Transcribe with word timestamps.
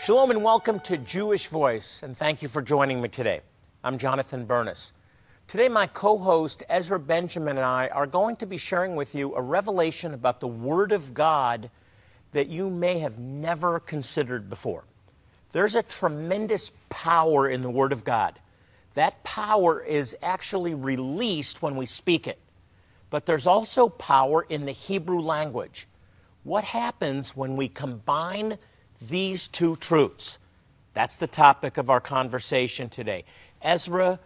Shalom 0.00 0.30
and 0.30 0.44
welcome 0.44 0.78
to 0.80 0.96
Jewish 0.96 1.48
Voice, 1.48 2.04
and 2.04 2.16
thank 2.16 2.40
you 2.40 2.48
for 2.48 2.62
joining 2.62 3.00
me 3.00 3.08
today. 3.08 3.40
I'm 3.82 3.98
Jonathan 3.98 4.46
Bernis. 4.46 4.92
Today, 5.48 5.68
my 5.68 5.88
co 5.88 6.16
host 6.18 6.62
Ezra 6.68 7.00
Benjamin 7.00 7.56
and 7.56 7.66
I 7.66 7.88
are 7.88 8.06
going 8.06 8.36
to 8.36 8.46
be 8.46 8.58
sharing 8.58 8.94
with 8.94 9.16
you 9.16 9.34
a 9.34 9.42
revelation 9.42 10.14
about 10.14 10.38
the 10.38 10.46
Word 10.46 10.92
of 10.92 11.14
God 11.14 11.68
that 12.30 12.46
you 12.46 12.70
may 12.70 13.00
have 13.00 13.18
never 13.18 13.80
considered 13.80 14.48
before. 14.48 14.84
There's 15.50 15.74
a 15.74 15.82
tremendous 15.82 16.70
power 16.90 17.48
in 17.48 17.62
the 17.62 17.70
Word 17.70 17.92
of 17.92 18.04
God. 18.04 18.38
That 18.94 19.24
power 19.24 19.82
is 19.82 20.16
actually 20.22 20.74
released 20.74 21.60
when 21.60 21.74
we 21.74 21.86
speak 21.86 22.28
it. 22.28 22.38
But 23.10 23.26
there's 23.26 23.48
also 23.48 23.88
power 23.88 24.46
in 24.48 24.64
the 24.64 24.72
Hebrew 24.72 25.20
language. 25.20 25.88
What 26.44 26.62
happens 26.62 27.36
when 27.36 27.56
we 27.56 27.68
combine 27.68 28.58
these 29.00 29.48
two 29.48 29.76
truths? 29.76 30.38
That's 30.94 31.16
the 31.16 31.26
topic 31.26 31.78
of 31.78 31.90
our 31.90 32.00
conversation 32.00 32.88
today. 32.88 33.24
Ezra, 33.62 34.18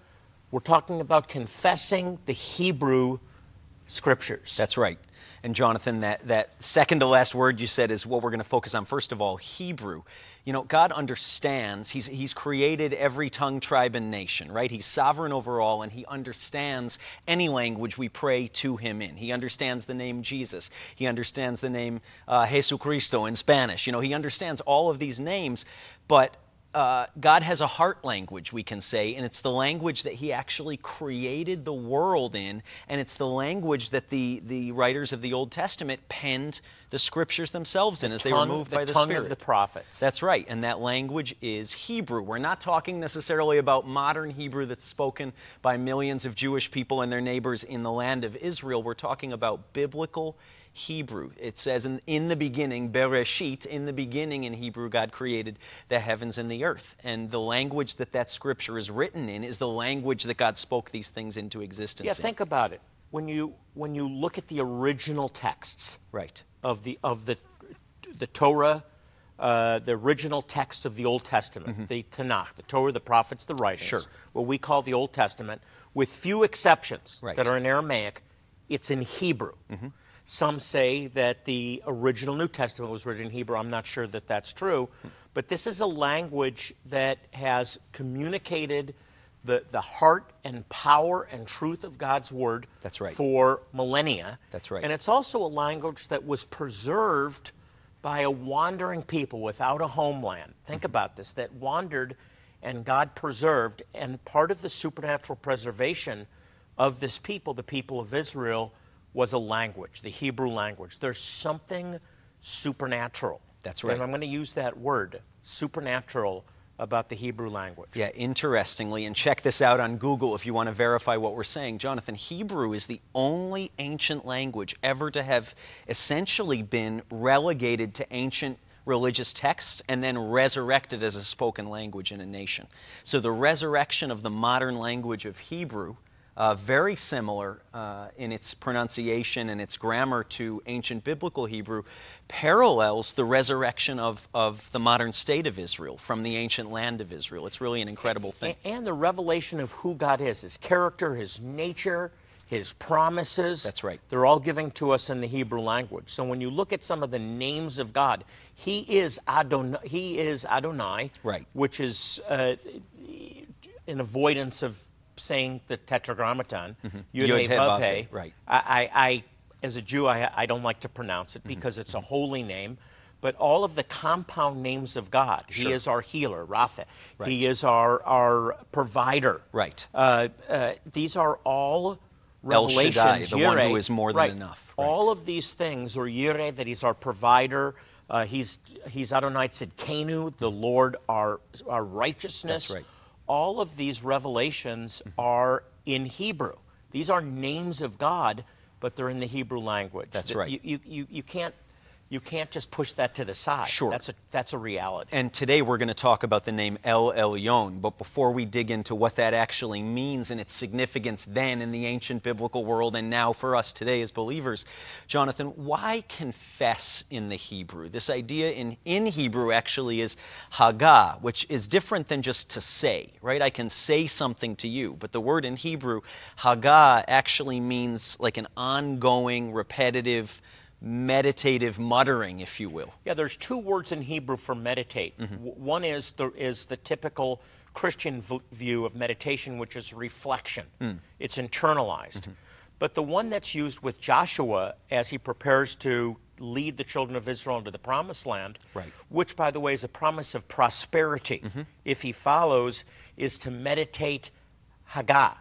we're 0.51 0.61
talking 0.61 1.01
about 1.01 1.29
confessing 1.29 2.19
the 2.27 2.33
Hebrew 2.33 3.19
scriptures. 3.87 4.57
That's 4.57 4.77
right. 4.77 4.99
And 5.45 5.55
Jonathan, 5.55 6.01
that, 6.01 6.27
that 6.29 6.63
second 6.63 7.01
to 7.01 7.07
last 7.07 7.35
word 7.35 7.61
you 7.61 7.67
said 7.67 7.91
is 7.91 8.07
what 8.07 8.23
we're 8.23 8.31
going 8.31 8.39
to 8.39 8.45
focus 8.45 8.75
on. 8.75 8.85
First 8.85 9.13
of 9.13 9.21
all, 9.21 9.37
Hebrew. 9.37 10.03
You 10.45 10.53
know, 10.53 10.63
God 10.63 10.91
understands. 10.91 11.91
He's, 11.91 12.07
he's 12.07 12.35
created 12.35 12.95
every 12.95 13.31
tongue, 13.31 13.61
tribe, 13.61 13.95
and 13.95 14.11
nation, 14.11 14.51
right? 14.51 14.71
He's 14.71 14.87
sovereign 14.87 15.33
over 15.33 15.61
all, 15.61 15.83
and 15.83 15.93
He 15.93 16.05
understands 16.07 16.99
any 17.29 17.49
language 17.49 17.97
we 17.97 18.09
pray 18.09 18.49
to 18.49 18.77
Him 18.77 19.01
in. 19.03 19.17
He 19.17 19.31
understands 19.31 19.85
the 19.85 19.95
name 19.95 20.23
Jesus. 20.23 20.71
He 20.97 21.07
understands 21.07 21.61
the 21.61 21.71
name 21.71 22.01
uh, 22.27 22.47
Jesucristo 22.47 23.29
in 23.29 23.37
Spanish. 23.37 23.87
You 23.87 23.93
know, 23.93 24.01
He 24.01 24.15
understands 24.15 24.61
all 24.63 24.91
of 24.91 24.99
these 24.99 25.21
names, 25.21 25.65
but 26.09 26.37
uh, 26.75 27.07
God 27.21 27.43
has 27.43 27.61
a 27.61 27.67
heart 27.67 28.05
language, 28.05 28.53
we 28.53 28.63
can 28.63 28.81
say, 28.81 29.15
and 29.15 29.27
it's 29.27 29.41
the 29.41 29.51
language 29.51 30.05
that 30.05 30.15
He 30.15 30.33
actually 30.33 30.77
created 30.79 31.65
the 31.65 31.73
world 31.73 32.35
in, 32.35 32.63
and 32.89 33.01
it's 33.01 33.17
the 33.17 33.27
language 33.27 33.91
that 33.91 34.09
the, 34.09 34.43
the 34.47 34.73
writers 34.73 35.13
of 35.13 35.21
the 35.21 35.33
Old 35.33 35.51
Testament 35.51 36.01
penned 36.09 36.61
the 36.91 36.99
scriptures 36.99 37.51
themselves 37.51 38.03
in 38.03 38.11
The 38.11 38.15
as 38.17 38.23
they 38.23 38.33
were 38.33 38.47
moved 38.47 38.71
the 38.71 38.77
by 38.77 38.85
the 38.85 38.93
tongue 38.93 39.07
Spirit. 39.07 39.23
of 39.25 39.29
the 39.29 39.37
prophets. 39.37 40.01
That's 40.01 40.23
right, 40.23 40.47
and 40.49 40.65
that 40.65 40.81
language 40.81 41.35
is 41.43 41.73
Hebrew. 41.73 42.23
We're 42.23 42.39
not 42.39 42.61
talking 42.61 43.01
necessarily 43.01 43.59
about 43.59 43.87
modern 43.87 44.31
Hebrew 44.31 44.67
that's 44.67 44.85
spoken 44.85 45.33
by 45.61 45.77
millions 45.77 46.25
of 46.25 46.35
Jewish 46.35 46.71
people 46.71 47.03
and 47.03 47.13
their 47.13 47.21
neighbors 47.21 47.65
in 47.65 47.83
the 47.83 47.93
land 47.93 48.25
of 48.25 48.37
Israel. 48.37 48.83
We're 48.83 48.95
talking 48.95 49.33
about 49.33 49.73
biblical 49.73 50.37
Hebrew. 50.75 51.31
It 51.39 51.59
says 51.59 51.85
in, 51.87 52.01
in 52.07 52.29
the 52.29 52.37
beginning, 52.37 52.91
Bereshit, 52.93 53.67
in 53.67 53.85
the 53.85 53.93
beginning 53.93 54.45
in 54.45 54.55
Hebrew, 54.55 54.89
God 54.89 55.13
created 55.13 55.59
the 55.89 55.99
heavens 56.01 56.39
and 56.39 56.51
the 56.51 56.65
earth. 56.65 56.97
And 57.05 57.31
the 57.31 57.41
language 57.41 57.97
that 57.97 58.13
that 58.13 58.31
scripture 58.31 58.79
is 58.79 58.91
written 58.91 59.29
in 59.29 59.45
is 59.45 59.59
the 59.59 59.69
language 59.69 60.25
that 60.25 60.37
God 60.39 60.57
spoke 60.57 60.91
these 60.91 61.11
things 61.11 61.37
into 61.37 61.61
existence 61.61 62.07
yeah, 62.07 62.13
in. 62.13 62.17
think 62.17 62.41
about 62.41 62.73
it. 62.73 62.81
When 63.11 63.29
you, 63.29 63.55
when 63.75 63.95
you 63.95 64.09
look 64.09 64.39
at 64.39 64.49
the 64.49 64.61
original 64.61 65.29
texts, 65.29 65.99
Right. 66.11 66.43
of 66.63 66.85
the 66.85 66.99
of 67.05 67.27
the 67.27 67.37
the 68.19 68.27
Torah, 68.27 68.85
uh, 69.39 69.79
the 69.81 69.93
original 69.93 70.41
texts 70.43 70.85
of 70.85 70.95
the 70.97 71.05
Old 71.05 71.25
Testament, 71.25 71.89
the 71.89 72.05
Tanakh, 72.11 72.55
the 72.55 72.63
Torah, 72.63 72.93
the 72.93 73.01
prophets, 73.01 73.45
the 73.45 73.55
writings, 73.55 73.87
Mm-hmm. 73.89 73.97
Sure. 73.99 74.11
what 74.33 74.47
we 74.47 74.57
call 74.59 74.81
the 74.83 74.95
Old 74.95 75.13
Testament, 75.13 75.61
with 75.95 76.09
few 76.09 76.43
exceptions 76.45 77.21
Right. 77.23 77.37
that 77.37 77.47
are 77.49 77.57
in 77.59 77.67
Aramaic, 77.67 78.23
it's 78.69 78.91
in 78.91 79.03
Hebrew. 79.03 79.53
Mm-hmm. 79.71 79.89
Some 80.25 80.61
say 80.61 81.09
that 81.09 81.45
the 81.45 81.83
original 81.87 82.37
New 82.37 82.49
Testament 82.49 82.93
was 82.93 83.05
written 83.05 83.27
in 83.27 83.31
Hebrew. 83.31 83.57
I'm 83.57 83.71
not 83.71 83.87
sure 83.87 84.07
that 84.07 84.27
that's 84.29 84.53
true, 84.53 84.89
but 85.35 85.49
this 85.49 85.67
is 85.67 85.81
a 85.81 85.87
language 85.87 86.75
that 86.87 87.19
has 87.33 87.79
communicated 87.93 88.95
the, 89.45 89.65
the 89.71 89.81
heart 89.81 90.33
and 90.45 90.69
power 90.69 91.29
and 91.33 91.47
truth 91.47 91.85
of 91.85 91.99
God's 91.99 92.31
word 92.31 92.67
That's 92.81 93.01
right. 93.01 93.13
for 93.13 93.63
millennia. 93.73 94.39
That's 94.51 94.71
right. 94.71 94.85
And 94.85 94.93
it's 94.93 95.09
also 95.09 95.43
a 95.43 95.49
language 95.49 96.09
that 96.09 96.25
was 96.25 96.45
preserved 96.45 97.51
by 98.03 98.21
a 98.21 98.31
wandering 98.31 99.03
people 99.03 99.41
without 99.41 99.81
a 99.81 99.87
homeland. 99.87 100.55
Think 100.67 100.81
mm-hmm. 100.81 100.87
about 100.87 101.17
this 101.17 101.33
that 101.35 101.53
wandered 101.55 102.17
and 102.63 102.85
God 102.85 103.15
preserved. 103.15 103.83
And 103.95 104.25
part 104.25 104.51
of 104.51 104.61
the 104.61 104.69
supernatural 104.69 105.37
preservation 105.37 106.27
of 106.79 107.01
this 107.01 107.19
people, 107.19 107.55
the 107.55 107.63
people 107.63 108.01
of 108.01 108.15
Israel, 108.15 108.73
was 109.15 109.33
a 109.33 109.39
language, 109.39 110.03
the 110.03 110.11
Hebrew 110.11 110.49
language. 110.49 110.99
There's 110.99 111.21
something 111.21 111.99
supernatural. 112.41 113.41
That's 113.63 113.85
right. 113.85 113.95
And 113.95 114.03
I'm 114.03 114.11
going 114.11 114.23
to 114.23 114.27
use 114.27 114.53
that 114.53 114.77
word, 114.77 115.21
supernatural, 115.43 116.45
about 116.79 117.09
the 117.09 117.15
Hebrew 117.15 117.49
language. 117.49 117.91
Yeah, 117.95 118.11
interestingly, 118.11 119.05
and 119.05 119.15
check 119.15 119.43
this 119.43 119.63
out 119.63 119.79
on 119.79 119.99
Google 119.99 120.35
if 120.35 120.45
you 120.47 120.53
want 120.53 120.67
to 120.67 120.73
verify 120.73 121.17
what 121.17 121.37
we're 121.37 121.45
saying. 121.45 121.79
Jonathan, 121.79 122.15
Hebrew 122.15 122.73
is 122.73 122.87
the 122.87 123.01
only 123.15 123.71
ancient 123.79 124.27
language 124.27 124.75
ever 124.83 125.11
to 125.11 125.23
have 125.23 125.55
essentially 125.89 126.63
been 126.63 127.03
relegated 127.11 127.95
to 127.95 128.07
ancient 128.13 128.59
religious 128.85 129.33
texts 129.33 129.81
and 129.89 130.03
then 130.03 130.19
resurrected 130.19 131.05
as 131.05 131.15
a 131.15 131.23
spoken 131.23 131.69
language 131.69 132.11
in 132.11 132.21
a 132.21 132.27
nation. 132.27 132.67
So 133.05 133.21
the 133.21 133.31
resurrection 133.31 134.11
of 134.11 134.23
the 134.23 134.31
modern 134.31 134.77
language 134.77 135.25
of 135.25 135.39
Hebrew. 135.39 135.97
Uh, 136.35 136.55
very 136.55 136.97
similar 136.97 137.61
uh, 137.75 138.09
in 138.17 138.33
its 138.33 138.55
pronunciation 138.55 139.51
and 139.51 139.61
its 139.61 139.77
grammar 139.77 140.25
to 140.25 140.63
ancient 140.67 141.05
biblical 141.05 141.45
Hebrew, 141.45 141.83
parallels 142.29 143.13
the 143.13 143.25
resurrection 143.25 143.99
of, 143.99 144.27
of 144.33 144.71
the 144.73 144.79
modern 144.79 145.13
state 145.13 145.47
of 145.47 145.59
Israel 145.59 145.99
from 145.99 146.23
the 146.23 146.37
ancient 146.37 146.71
land 146.71 147.03
of 147.03 147.13
Israel. 147.13 147.47
It's 147.47 147.61
really 147.61 147.83
an 147.83 147.89
incredible 147.89 148.33
thing. 148.33 148.55
A- 148.65 148.69
And 148.69 148.87
the 148.87 148.95
revelation 148.95 149.61
of 149.61 149.73
who 149.73 149.95
God 149.95 150.23
is, 150.23 150.41
his 150.41 150.57
character, 150.57 151.15
his 151.15 151.39
nature, 151.41 152.13
his 152.47 152.73
promises. 152.75 153.63
That's 153.63 153.85
right. 153.85 154.01
They're 154.09 154.25
all 154.27 154.41
given 154.41 154.71
to 154.73 154.91
us 154.93 155.11
in 155.11 155.21
the 155.21 155.27
Hebrew 155.27 155.61
language. 155.61 156.09
So 156.09 156.25
when 156.25 156.41
you 156.41 156.51
look 156.51 156.73
at 156.73 156.83
some 156.83 157.03
of 157.03 157.11
the 157.11 157.19
names 157.19 157.79
of 157.79 157.93
God, 157.93 158.25
he 158.55 158.81
is 158.81 159.21
Adonai, 159.29 159.79
he 159.85 160.19
is 160.19 160.47
Adonai, 160.47 161.11
Right. 161.23 161.47
which 161.53 161.79
is 161.81 162.21
uh, 162.29 162.57
in 163.87 164.01
avoidance 164.01 164.63
of 164.63 164.83
saying 165.17 165.61
the 165.69 165.77
tetragrammaton, 165.77 166.77
Yud, 166.85 167.05
Yud, 167.29 167.39
He, 167.41 167.47
Vav, 167.49 167.79
Vav, 167.81 167.95
He. 167.97 168.03
He, 168.03 168.09
right. 168.11 168.33
I, 168.49 168.57
I, 168.95 169.07
I, 169.09 169.25
as 169.63 169.77
a 169.77 169.83
Jew, 169.83 170.07
I, 170.07 170.31
I 170.35 170.47
don't 170.47 170.63
like 170.63 170.81
to 170.81 170.89
pronounce 170.89 171.33
Mm-hmm. 171.37 171.49
it 171.49 171.55
because 171.55 171.79
it's 171.79 171.95
a 171.95 172.01
holy 172.01 172.43
name. 172.43 172.79
But 173.21 173.37
all 173.37 173.63
of 173.63 173.77
the 173.77 173.85
compound 173.85 174.65
names 174.65 174.97
of 174.97 175.09
God, 175.11 175.45
He 175.49 175.71
is 175.71 175.87
our 175.87 176.01
healer, 176.01 176.45
Rapha. 176.45 176.87
Right. 177.19 177.29
He 177.31 177.47
is 177.47 177.63
our, 177.63 178.03
our 178.03 178.57
provider. 178.73 179.41
Right. 179.53 179.87
Uh, 179.95 180.29
uh, 180.49 180.73
these 180.93 181.15
are 181.15 181.37
all 181.45 181.91
El 181.93 181.99
revelations. 182.43 182.95
Shaddai, 182.97 183.25
the 183.27 183.39
one 183.39 183.59
who 183.59 183.77
is 183.77 183.89
more 183.89 184.13
than 184.13 184.19
right. 184.19 184.31
enough, 184.33 184.75
All 184.77 185.07
right. 185.07 185.13
of 185.13 185.25
these 185.25 185.53
things, 185.53 185.97
or 185.97 186.07
Yireh, 186.07 186.57
that 186.57 186.67
He's 186.67 186.83
our 186.83 186.95
provider. 186.95 187.77
Uh, 188.11 188.25
he's 188.27 188.59
He's 188.91 189.13
Adonai 189.13 189.47
Tzidkenu, 189.49 190.37
the 190.39 190.51
Lord, 190.51 190.97
our 191.09 191.39
our 191.69 191.85
righteousness. 191.85 192.67
That's 192.69 192.75
right. 192.75 192.85
All 193.33 193.63
of 193.63 193.79
these 193.79 194.05
revelations 194.05 195.01
mm-hmm. 195.01 195.19
are 195.19 195.65
in 195.87 196.05
Hebrew. 196.05 196.57
These 196.91 197.09
are 197.09 197.23
names 197.23 197.81
of 197.81 197.97
God, 197.97 198.45
but 198.79 198.95
they're 198.95 199.09
in 199.09 199.21
the 199.21 199.27
Hebrew 199.27 199.61
language. 199.61 200.11
That's 200.13 200.35
right. 200.35 200.51
You, 200.51 200.61
you, 200.63 200.81
you, 200.85 201.07
you 201.09 201.23
can't 201.23 201.55
you 202.13 202.21
can't 202.21 202.51
just 202.51 202.71
push 202.71 202.93
that 202.93 203.15
to 203.15 203.25
the 203.25 203.33
side. 203.33 203.67
Sure. 203.69 203.91
That's 203.91 204.11
a 204.11 204.15
that's 204.31 204.53
a 204.53 204.59
reality. 204.59 205.09
And 205.13 205.33
today 205.33 205.63
we're 205.63 205.79
going 205.79 205.89
to 205.89 205.95
talk 205.95 206.25
about 206.25 206.45
the 206.45 206.53
name 206.53 206.77
El 206.85 207.11
Elyon. 207.11 207.81
But 207.81 207.97
before 207.97 208.33
we 208.33 208.45
dig 208.45 208.71
into 208.71 208.95
what 208.95 209.17
that 209.17 209.33
actually 209.33 209.83
means 209.83 210.31
and 210.31 210.39
its 210.39 210.53
significance 210.53 211.25
then 211.25 211.63
in 211.63 211.73
the 211.73 211.87
ancient 211.87 212.23
biblical 212.23 212.67
world 212.67 212.97
and 212.97 213.09
now 213.09 213.33
for 213.33 213.57
us 213.57 213.73
today 213.73 214.03
as 214.03 214.11
believers, 214.11 214.67
Jonathan, 215.07 215.47
why 215.57 216.05
confess 216.07 217.03
in 217.11 217.31
the 217.31 217.37
Hebrew? 217.37 217.89
This 217.89 218.11
idea 218.11 218.51
in, 218.51 218.77
in 218.85 219.07
Hebrew 219.07 219.51
actually 219.51 220.03
is 220.03 220.19
Haggah, 220.53 221.19
which 221.23 221.47
is 221.49 221.67
different 221.67 222.09
than 222.09 222.21
just 222.21 222.51
to 222.51 222.61
say, 222.61 223.09
right? 223.23 223.41
I 223.41 223.49
can 223.49 223.71
say 223.71 224.07
something 224.07 224.55
to 224.57 224.69
you. 224.69 224.97
But 225.01 225.13
the 225.13 225.21
word 225.21 225.47
in 225.47 225.57
Hebrew, 225.57 226.03
Haggah, 226.41 227.05
actually 227.09 227.59
means 227.59 228.21
like 228.21 228.37
an 228.37 228.49
ongoing, 228.55 229.55
repetitive, 229.55 230.43
meditative 230.83 231.79
muttering, 231.79 232.41
if 232.41 232.59
you 232.61 232.69
will. 232.69 232.93
Yeah, 233.05 233.15
there's 233.15 233.37
two 233.37 233.59
words 233.59 233.93
in 233.93 234.03
Hebrew 234.03 234.37
for 234.37 234.55
meditate. 234.55 235.17
Mm-hmm. 235.19 235.35
W- 235.37 235.55
One 235.55 235.85
is 235.85 236.13
the 236.13 236.31
is 236.33 236.67
the 236.67 236.77
typical 236.77 237.41
Christian 237.73 238.21
v- 238.21 238.41
view 238.53 238.85
of 238.85 238.95
meditation, 238.97 239.59
which 239.59 239.77
is 239.77 239.95
reflection. 239.95 240.67
Mm. 240.81 240.99
It's 241.21 241.39
internalized. 241.39 242.23
Mm-hmm. 242.23 242.33
But 242.79 242.95
the 242.95 243.03
one 243.03 243.31
that's 243.31 243.55
used 243.55 243.81
with 243.83 244.01
Joshua 244.01 244.75
as 244.91 245.09
he 245.09 245.17
prepares 245.19 245.77
to 245.77 246.17
lead 246.41 246.77
the 246.77 246.85
children 246.85 247.15
of 247.17 247.29
Israel 247.29 247.59
into 247.59 247.71
the 247.71 247.79
promised 247.79 248.27
land, 248.27 248.59
Right. 248.75 248.87
which, 249.09 249.37
by 249.37 249.53
the 249.53 249.61
way, 249.61 249.73
is 249.75 249.85
a 249.85 249.89
promise 249.89 250.35
of 250.35 250.49
prosperity 250.49 251.43
mm-hmm. 251.45 251.63
if 251.85 252.03
he 252.03 252.11
follows, 252.11 252.85
is 253.17 253.39
to 253.39 253.51
meditate 253.53 254.31
Haggah. 254.91 255.37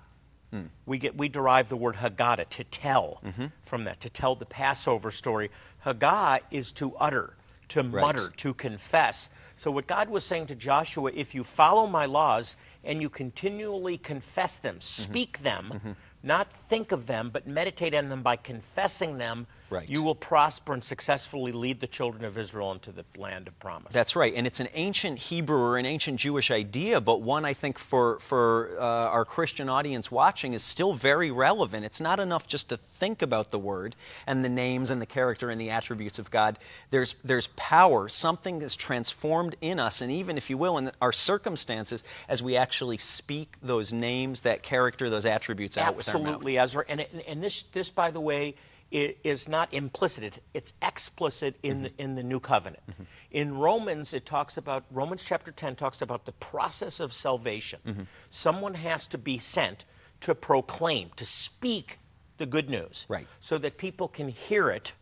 We 0.85 0.97
get 0.97 1.15
we 1.15 1.29
derive 1.29 1.69
the 1.69 1.77
word 1.77 1.95
Haggadah 1.95 2.49
to 2.49 2.63
tell 2.65 3.21
mm-hmm. 3.23 3.45
from 3.61 3.83
that 3.85 3.99
to 4.01 4.09
tell 4.09 4.35
the 4.35 4.45
Passover 4.45 5.11
story. 5.11 5.49
Haggah 5.85 6.41
is 6.51 6.71
to 6.73 6.95
utter, 6.97 7.35
to 7.69 7.83
mutter, 7.83 8.31
to 8.37 8.53
confess. 8.53 9.29
So 9.55 9.71
what 9.71 9.87
God 9.87 10.09
was 10.09 10.25
saying 10.25 10.47
to 10.47 10.55
Joshua, 10.55 11.11
if 11.13 11.35
you 11.35 11.43
follow 11.43 11.87
my 11.87 12.05
laws 12.05 12.55
and 12.83 13.01
you 13.01 13.09
continually 13.09 13.97
confess 13.97 14.57
them, 14.59 14.75
mm-hmm. 14.75 15.03
speak 15.03 15.39
them, 15.39 15.71
mm-hmm. 15.73 15.91
not 16.23 16.51
think 16.51 16.91
of 16.91 17.07
them, 17.07 17.29
but 17.31 17.47
meditate 17.47 17.93
on 17.93 18.09
them 18.09 18.21
by 18.21 18.35
confessing 18.35 19.17
them, 19.17 19.47
Right. 19.71 19.89
you 19.89 20.03
will 20.03 20.15
prosper 20.15 20.73
and 20.73 20.83
successfully 20.83 21.53
lead 21.53 21.79
the 21.79 21.87
children 21.87 22.25
of 22.25 22.37
Israel 22.37 22.73
into 22.73 22.91
the 22.91 23.05
land 23.17 23.47
of 23.47 23.57
promise. 23.59 23.93
That's 23.93 24.15
right, 24.15 24.33
and 24.35 24.45
it's 24.45 24.59
an 24.59 24.67
ancient 24.73 25.17
Hebrew 25.17 25.59
or 25.59 25.77
an 25.77 25.85
ancient 25.85 26.19
Jewish 26.19 26.51
idea, 26.51 26.99
but 26.99 27.21
one 27.21 27.45
I 27.45 27.53
think 27.53 27.79
for 27.79 28.19
for 28.19 28.77
uh, 28.77 28.83
our 28.83 29.23
Christian 29.23 29.69
audience 29.69 30.11
watching 30.11 30.53
is 30.53 30.61
still 30.61 30.93
very 30.93 31.31
relevant. 31.31 31.85
It's 31.85 32.01
not 32.01 32.19
enough 32.19 32.47
just 32.47 32.69
to 32.69 32.77
think 32.77 33.21
about 33.21 33.49
the 33.49 33.59
word 33.59 33.95
and 34.27 34.43
the 34.43 34.49
names 34.49 34.91
and 34.91 35.01
the 35.01 35.05
character 35.05 35.49
and 35.49 35.59
the 35.59 35.69
attributes 35.69 36.19
of 36.19 36.29
God. 36.29 36.59
There's 36.89 37.15
there's 37.23 37.47
power. 37.55 38.09
Something 38.09 38.61
is 38.61 38.75
transformed 38.75 39.55
in 39.61 39.79
us, 39.79 40.01
and 40.01 40.11
even 40.11 40.37
if 40.37 40.49
you 40.49 40.57
will, 40.57 40.77
in 40.77 40.91
our 41.01 41.13
circumstances, 41.13 42.03
as 42.27 42.43
we 42.43 42.57
actually 42.57 42.97
speak 42.97 43.55
those 43.61 43.93
names, 43.93 44.41
that 44.41 44.63
character, 44.63 45.09
those 45.09 45.25
attributes 45.25 45.77
out 45.77 45.95
with 45.95 46.09
our 46.09 46.15
mouth. 46.15 46.27
Absolutely, 46.27 46.57
Ezra. 46.57 46.85
And, 46.89 47.05
and 47.27 47.43
this, 47.43 47.63
this, 47.63 47.89
by 47.89 48.11
the 48.11 48.19
way, 48.19 48.55
is 48.91 49.47
not 49.47 49.73
implicit. 49.73 50.41
It's, 50.53 50.73
explicit 50.81 51.55
in, 51.63 51.71
Mm-hmm. 51.77 51.83
the, 51.83 51.91
in 52.03 52.15
the 52.15 52.23
new 52.23 52.39
covenant. 52.39 52.83
In 53.31 53.57
Romans, 53.57 54.13
it 54.13 54.25
talks 54.25 54.57
about, 54.57 54.83
Romans 54.91 55.23
chapter 55.23 55.51
10 55.51 55.75
talks 55.75 56.01
about 56.01 56.25
the 56.25 56.33
process 56.33 56.99
of 56.99 57.13
salvation. 57.13 57.79
Mm-hmm. 57.87 58.01
Someone 58.29 58.73
has 58.73 59.07
to 59.07 59.17
be 59.17 59.37
sent 59.37 59.85
to 60.21 60.35
proclaim, 60.35 61.09
to 61.15 61.25
speak 61.25 61.99
the 62.37 62.45
good 62.45 62.69
news. 62.69 63.05
Right. 63.07 63.25
So 63.39 63.57
that 63.59 63.77
people 63.77 64.07
can 64.07 64.27
hear 64.27 64.69
it 64.69 64.93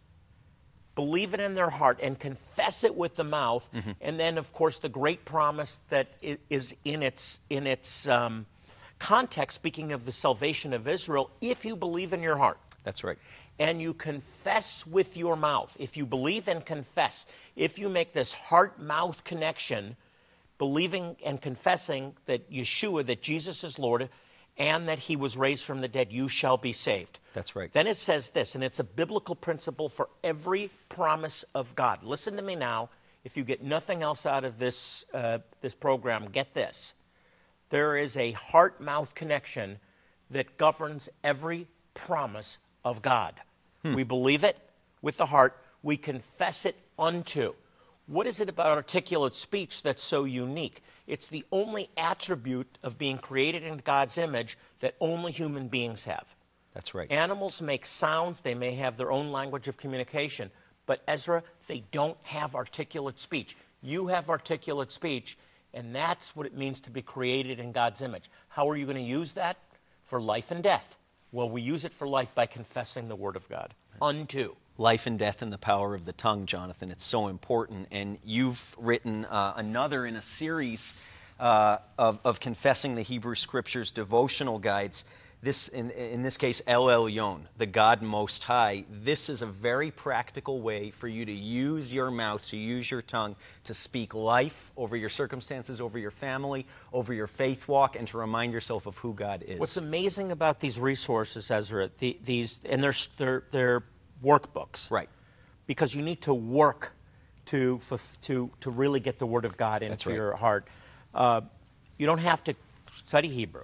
believe 0.95 1.33
it 1.33 1.39
in 1.39 1.53
their 1.53 1.69
heart 1.69 1.97
and 2.03 2.19
confess 2.19 2.83
it 2.83 2.94
with 2.94 3.15
the 3.15 3.24
mouth 3.24 3.69
Mm-hmm. 3.74 3.91
and 4.01 4.19
then 4.19 4.38
of 4.38 4.51
course 4.51 4.80
the 4.80 4.89
great 4.89 5.24
promise 5.24 5.80
that 5.89 6.07
is 6.50 6.75
in 6.83 7.03
its 7.03 7.39
in 7.50 7.68
its 7.68 8.06
um, 8.09 8.45
context 8.97 9.56
speaking 9.56 9.94
of 9.94 10.03
the 10.03 10.12
salvation 10.12 10.74
of 10.74 10.89
israel 10.89 11.31
if 11.39 11.63
you 11.63 11.77
believe 11.77 12.12
in 12.12 12.21
your 12.21 12.36
heart 12.36 12.57
That's 12.83 13.03
right. 13.06 13.18
And 13.60 13.82
you 13.82 13.94
confess 13.94 14.88
with 14.88 15.18
your 15.18 15.36
mouth 15.36 15.76
if 15.80 15.98
you 15.98 16.06
believe 16.06 16.48
and 16.48 16.66
confess 16.66 17.28
if 17.56 17.78
you 17.78 17.90
make 17.90 18.14
this 18.14 18.34
heart 18.34 18.82
mouth 18.82 19.24
connection 19.24 19.96
believing 20.58 21.16
and 21.26 21.42
confessing 21.42 22.14
that 22.26 22.50
yeshua 22.52 23.06
that 23.06 23.22
jesus 23.22 23.64
is 23.64 23.78
lord 23.78 24.10
and 24.58 24.90
that 24.90 25.00
he 25.00 25.16
was 25.16 25.38
raised 25.38 25.64
from 25.64 25.82
the 25.82 25.88
dead 25.88 26.12
you 26.12 26.28
shall 26.28 26.58
be 26.58 26.74
saved 26.74 27.20
That's 27.34 27.56
right. 27.56 27.72
then 27.72 27.88
it 27.88 27.96
says 27.96 28.32
this, 28.32 28.56
and 28.56 28.64
it's 28.64 28.80
a 28.80 28.84
biblical 28.84 29.34
principle 29.36 29.88
for 29.88 30.10
every 30.24 30.70
promise 30.90 31.46
of 31.56 31.76
God. 31.76 32.04
Listen 32.04 32.36
to 32.36 32.44
me 32.44 32.56
now. 32.56 32.90
If 33.24 33.38
you 33.38 33.44
get 33.44 33.64
nothing 33.64 34.02
else 34.04 34.26
out 34.26 34.44
of 34.44 34.60
this, 34.60 35.06
uh, 35.14 35.40
this 35.62 35.74
program, 35.74 36.30
get 36.32 36.54
this. 36.54 36.96
There 37.70 37.96
is 37.96 38.18
a 38.18 38.32
heart 38.34 38.82
mouth 38.82 39.16
connection 39.16 39.80
that 40.30 40.58
governs 40.58 41.10
every 41.24 41.68
promise 41.94 42.58
of 42.84 43.02
God. 43.02 43.34
Hmm. 43.84 43.94
We 43.94 44.04
believe 44.04 44.44
it 44.44 44.58
with 45.02 45.18
the 45.18 45.26
heart, 45.26 45.58
we 45.84 45.98
confess 45.98 46.66
it 46.66 46.76
unto. 46.98 47.54
What 48.08 48.28
is 48.28 48.40
it 48.40 48.50
about 48.50 48.76
articulate 48.76 49.34
speech 49.34 49.84
that's 49.84 50.04
so 50.04 50.24
unique? 50.24 50.81
It's 51.06 51.28
the 51.28 51.46
only 51.52 51.90
attribute 51.96 52.78
of 52.84 52.98
being 52.98 53.18
created 53.18 53.64
in 53.64 53.78
God's 53.78 54.18
image 54.18 54.58
that 54.80 54.96
only 55.00 55.31
human 55.31 55.68
beings 55.68 56.06
have. 56.06 56.36
That's 56.74 56.94
right. 56.94 57.12
Animals 57.12 57.62
make 57.62 57.86
sounds, 57.86 58.42
they 58.42 58.56
may 58.56 58.74
have 58.76 58.98
their 58.98 59.12
own 59.12 59.31
language 59.31 59.68
of 59.68 59.78
communication, 59.78 60.52
but 60.86 61.04
Ezra, 61.08 61.44
they 61.68 61.84
don't 61.92 62.18
have 62.24 62.56
articulate 62.56 63.20
speech. 63.20 63.56
You 63.82 64.08
have 64.08 64.30
articulate 64.30 64.92
speech, 64.92 65.38
and 65.74 65.96
that's 65.96 66.36
what 66.36 66.46
it 66.46 66.58
means 66.58 66.80
to 66.82 66.92
be 66.92 67.02
created 67.02 67.60
in 67.60 67.72
God's 67.72 68.02
image. 68.02 68.30
How 68.50 68.70
are 68.70 68.75
you 68.75 68.86
going 68.86 68.98
to 68.98 69.02
use 69.02 69.34
that? 69.34 69.58
For 70.04 70.20
life 70.20 70.52
and 70.52 70.64
death. 70.64 70.98
Well, 71.31 71.50
we 71.50 71.62
use 71.62 71.86
it 71.86 71.94
for 71.94 72.08
life 72.08 72.34
by 72.34 72.46
confessing 72.48 73.08
the 73.08 73.16
Word 73.16 73.36
of 73.36 73.48
God. 73.50 73.76
Unto. 74.02 74.56
life 74.78 75.08
and 75.08 75.20
death 75.20 75.42
in 75.42 75.50
the 75.50 75.58
power 75.58 75.94
of 75.94 76.06
the 76.06 76.14
tongue, 76.14 76.46
Jonathan. 76.46 76.90
It's 76.90 77.04
so 77.04 77.28
important. 77.28 77.90
And 77.92 78.18
you've 78.24 78.74
written 78.80 79.26
uh, 79.26 79.54
another 79.58 80.06
in 80.06 80.16
a 80.16 80.22
series 80.22 81.00
uh, 81.40 81.78
of, 81.98 82.20
of 82.24 82.40
confessing 82.40 82.96
the 82.96 83.02
Hebrew 83.02 83.36
Scriptures 83.36 83.92
devotional 83.92 84.58
guides. 84.58 85.04
This, 85.41 85.69
in, 85.69 85.89
in 85.91 86.21
this 86.21 86.36
case, 86.36 86.62
El 86.68 86.88
Elyon, 86.88 87.44
the 87.57 87.65
God 87.65 88.01
Most 88.01 88.44
High. 88.44 88.83
This 88.89 89.30
is 89.30 89.41
a 89.41 89.45
very 89.45 89.89
practical 89.89 90.59
way 90.62 90.91
for 90.91 91.07
you 91.07 91.24
to 91.24 91.31
use 91.31 91.94
your 91.94 92.12
mouth, 92.12 92.45
to 92.47 92.57
use 92.57 92.91
your 92.91 93.01
tongue, 93.01 93.38
to 93.63 93.74
speak 93.74 94.13
life 94.13 94.74
over 94.75 94.97
your 94.97 95.07
circumstances, 95.07 95.80
over 95.80 95.97
your 95.97 96.12
family, 96.12 96.65
over 96.91 97.13
your 97.13 97.27
faith 97.27 97.69
walk, 97.69 97.95
and 97.95 98.06
to 98.09 98.18
remind 98.18 98.51
yourself 98.51 98.86
of 98.86 98.97
who 98.97 99.13
God 99.13 99.44
is. 99.47 99.62
What's 99.62 99.77
amazing 99.77 100.33
about 100.33 100.59
these 100.59 100.77
resources, 100.77 101.50
Ezra, 101.50 101.89
the, 102.00 102.18
these, 102.21 102.59
and 102.68 102.83
they're, 102.83 102.94
they're, 103.18 103.44
they're 103.51 103.83
workbooks. 104.21 104.91
right. 104.91 105.07
because 105.68 105.95
you 105.95 106.01
need 106.01 106.19
to 106.24 106.33
work 106.33 106.91
to, 107.45 107.80
to, 108.24 108.51
to 108.59 108.69
really 108.69 109.00
get 109.00 109.19
the 109.19 109.25
Word 109.25 109.45
of 109.45 109.56
God 109.56 109.83
into 109.83 110.09
right. 110.09 110.15
your 110.15 110.36
heart. 110.36 110.68
Uh, 111.15 111.41
you 111.97 112.06
don't 112.06 112.19
have 112.19 112.44
to 112.44 112.56
study 112.91 113.30
Hebrew. 113.30 113.63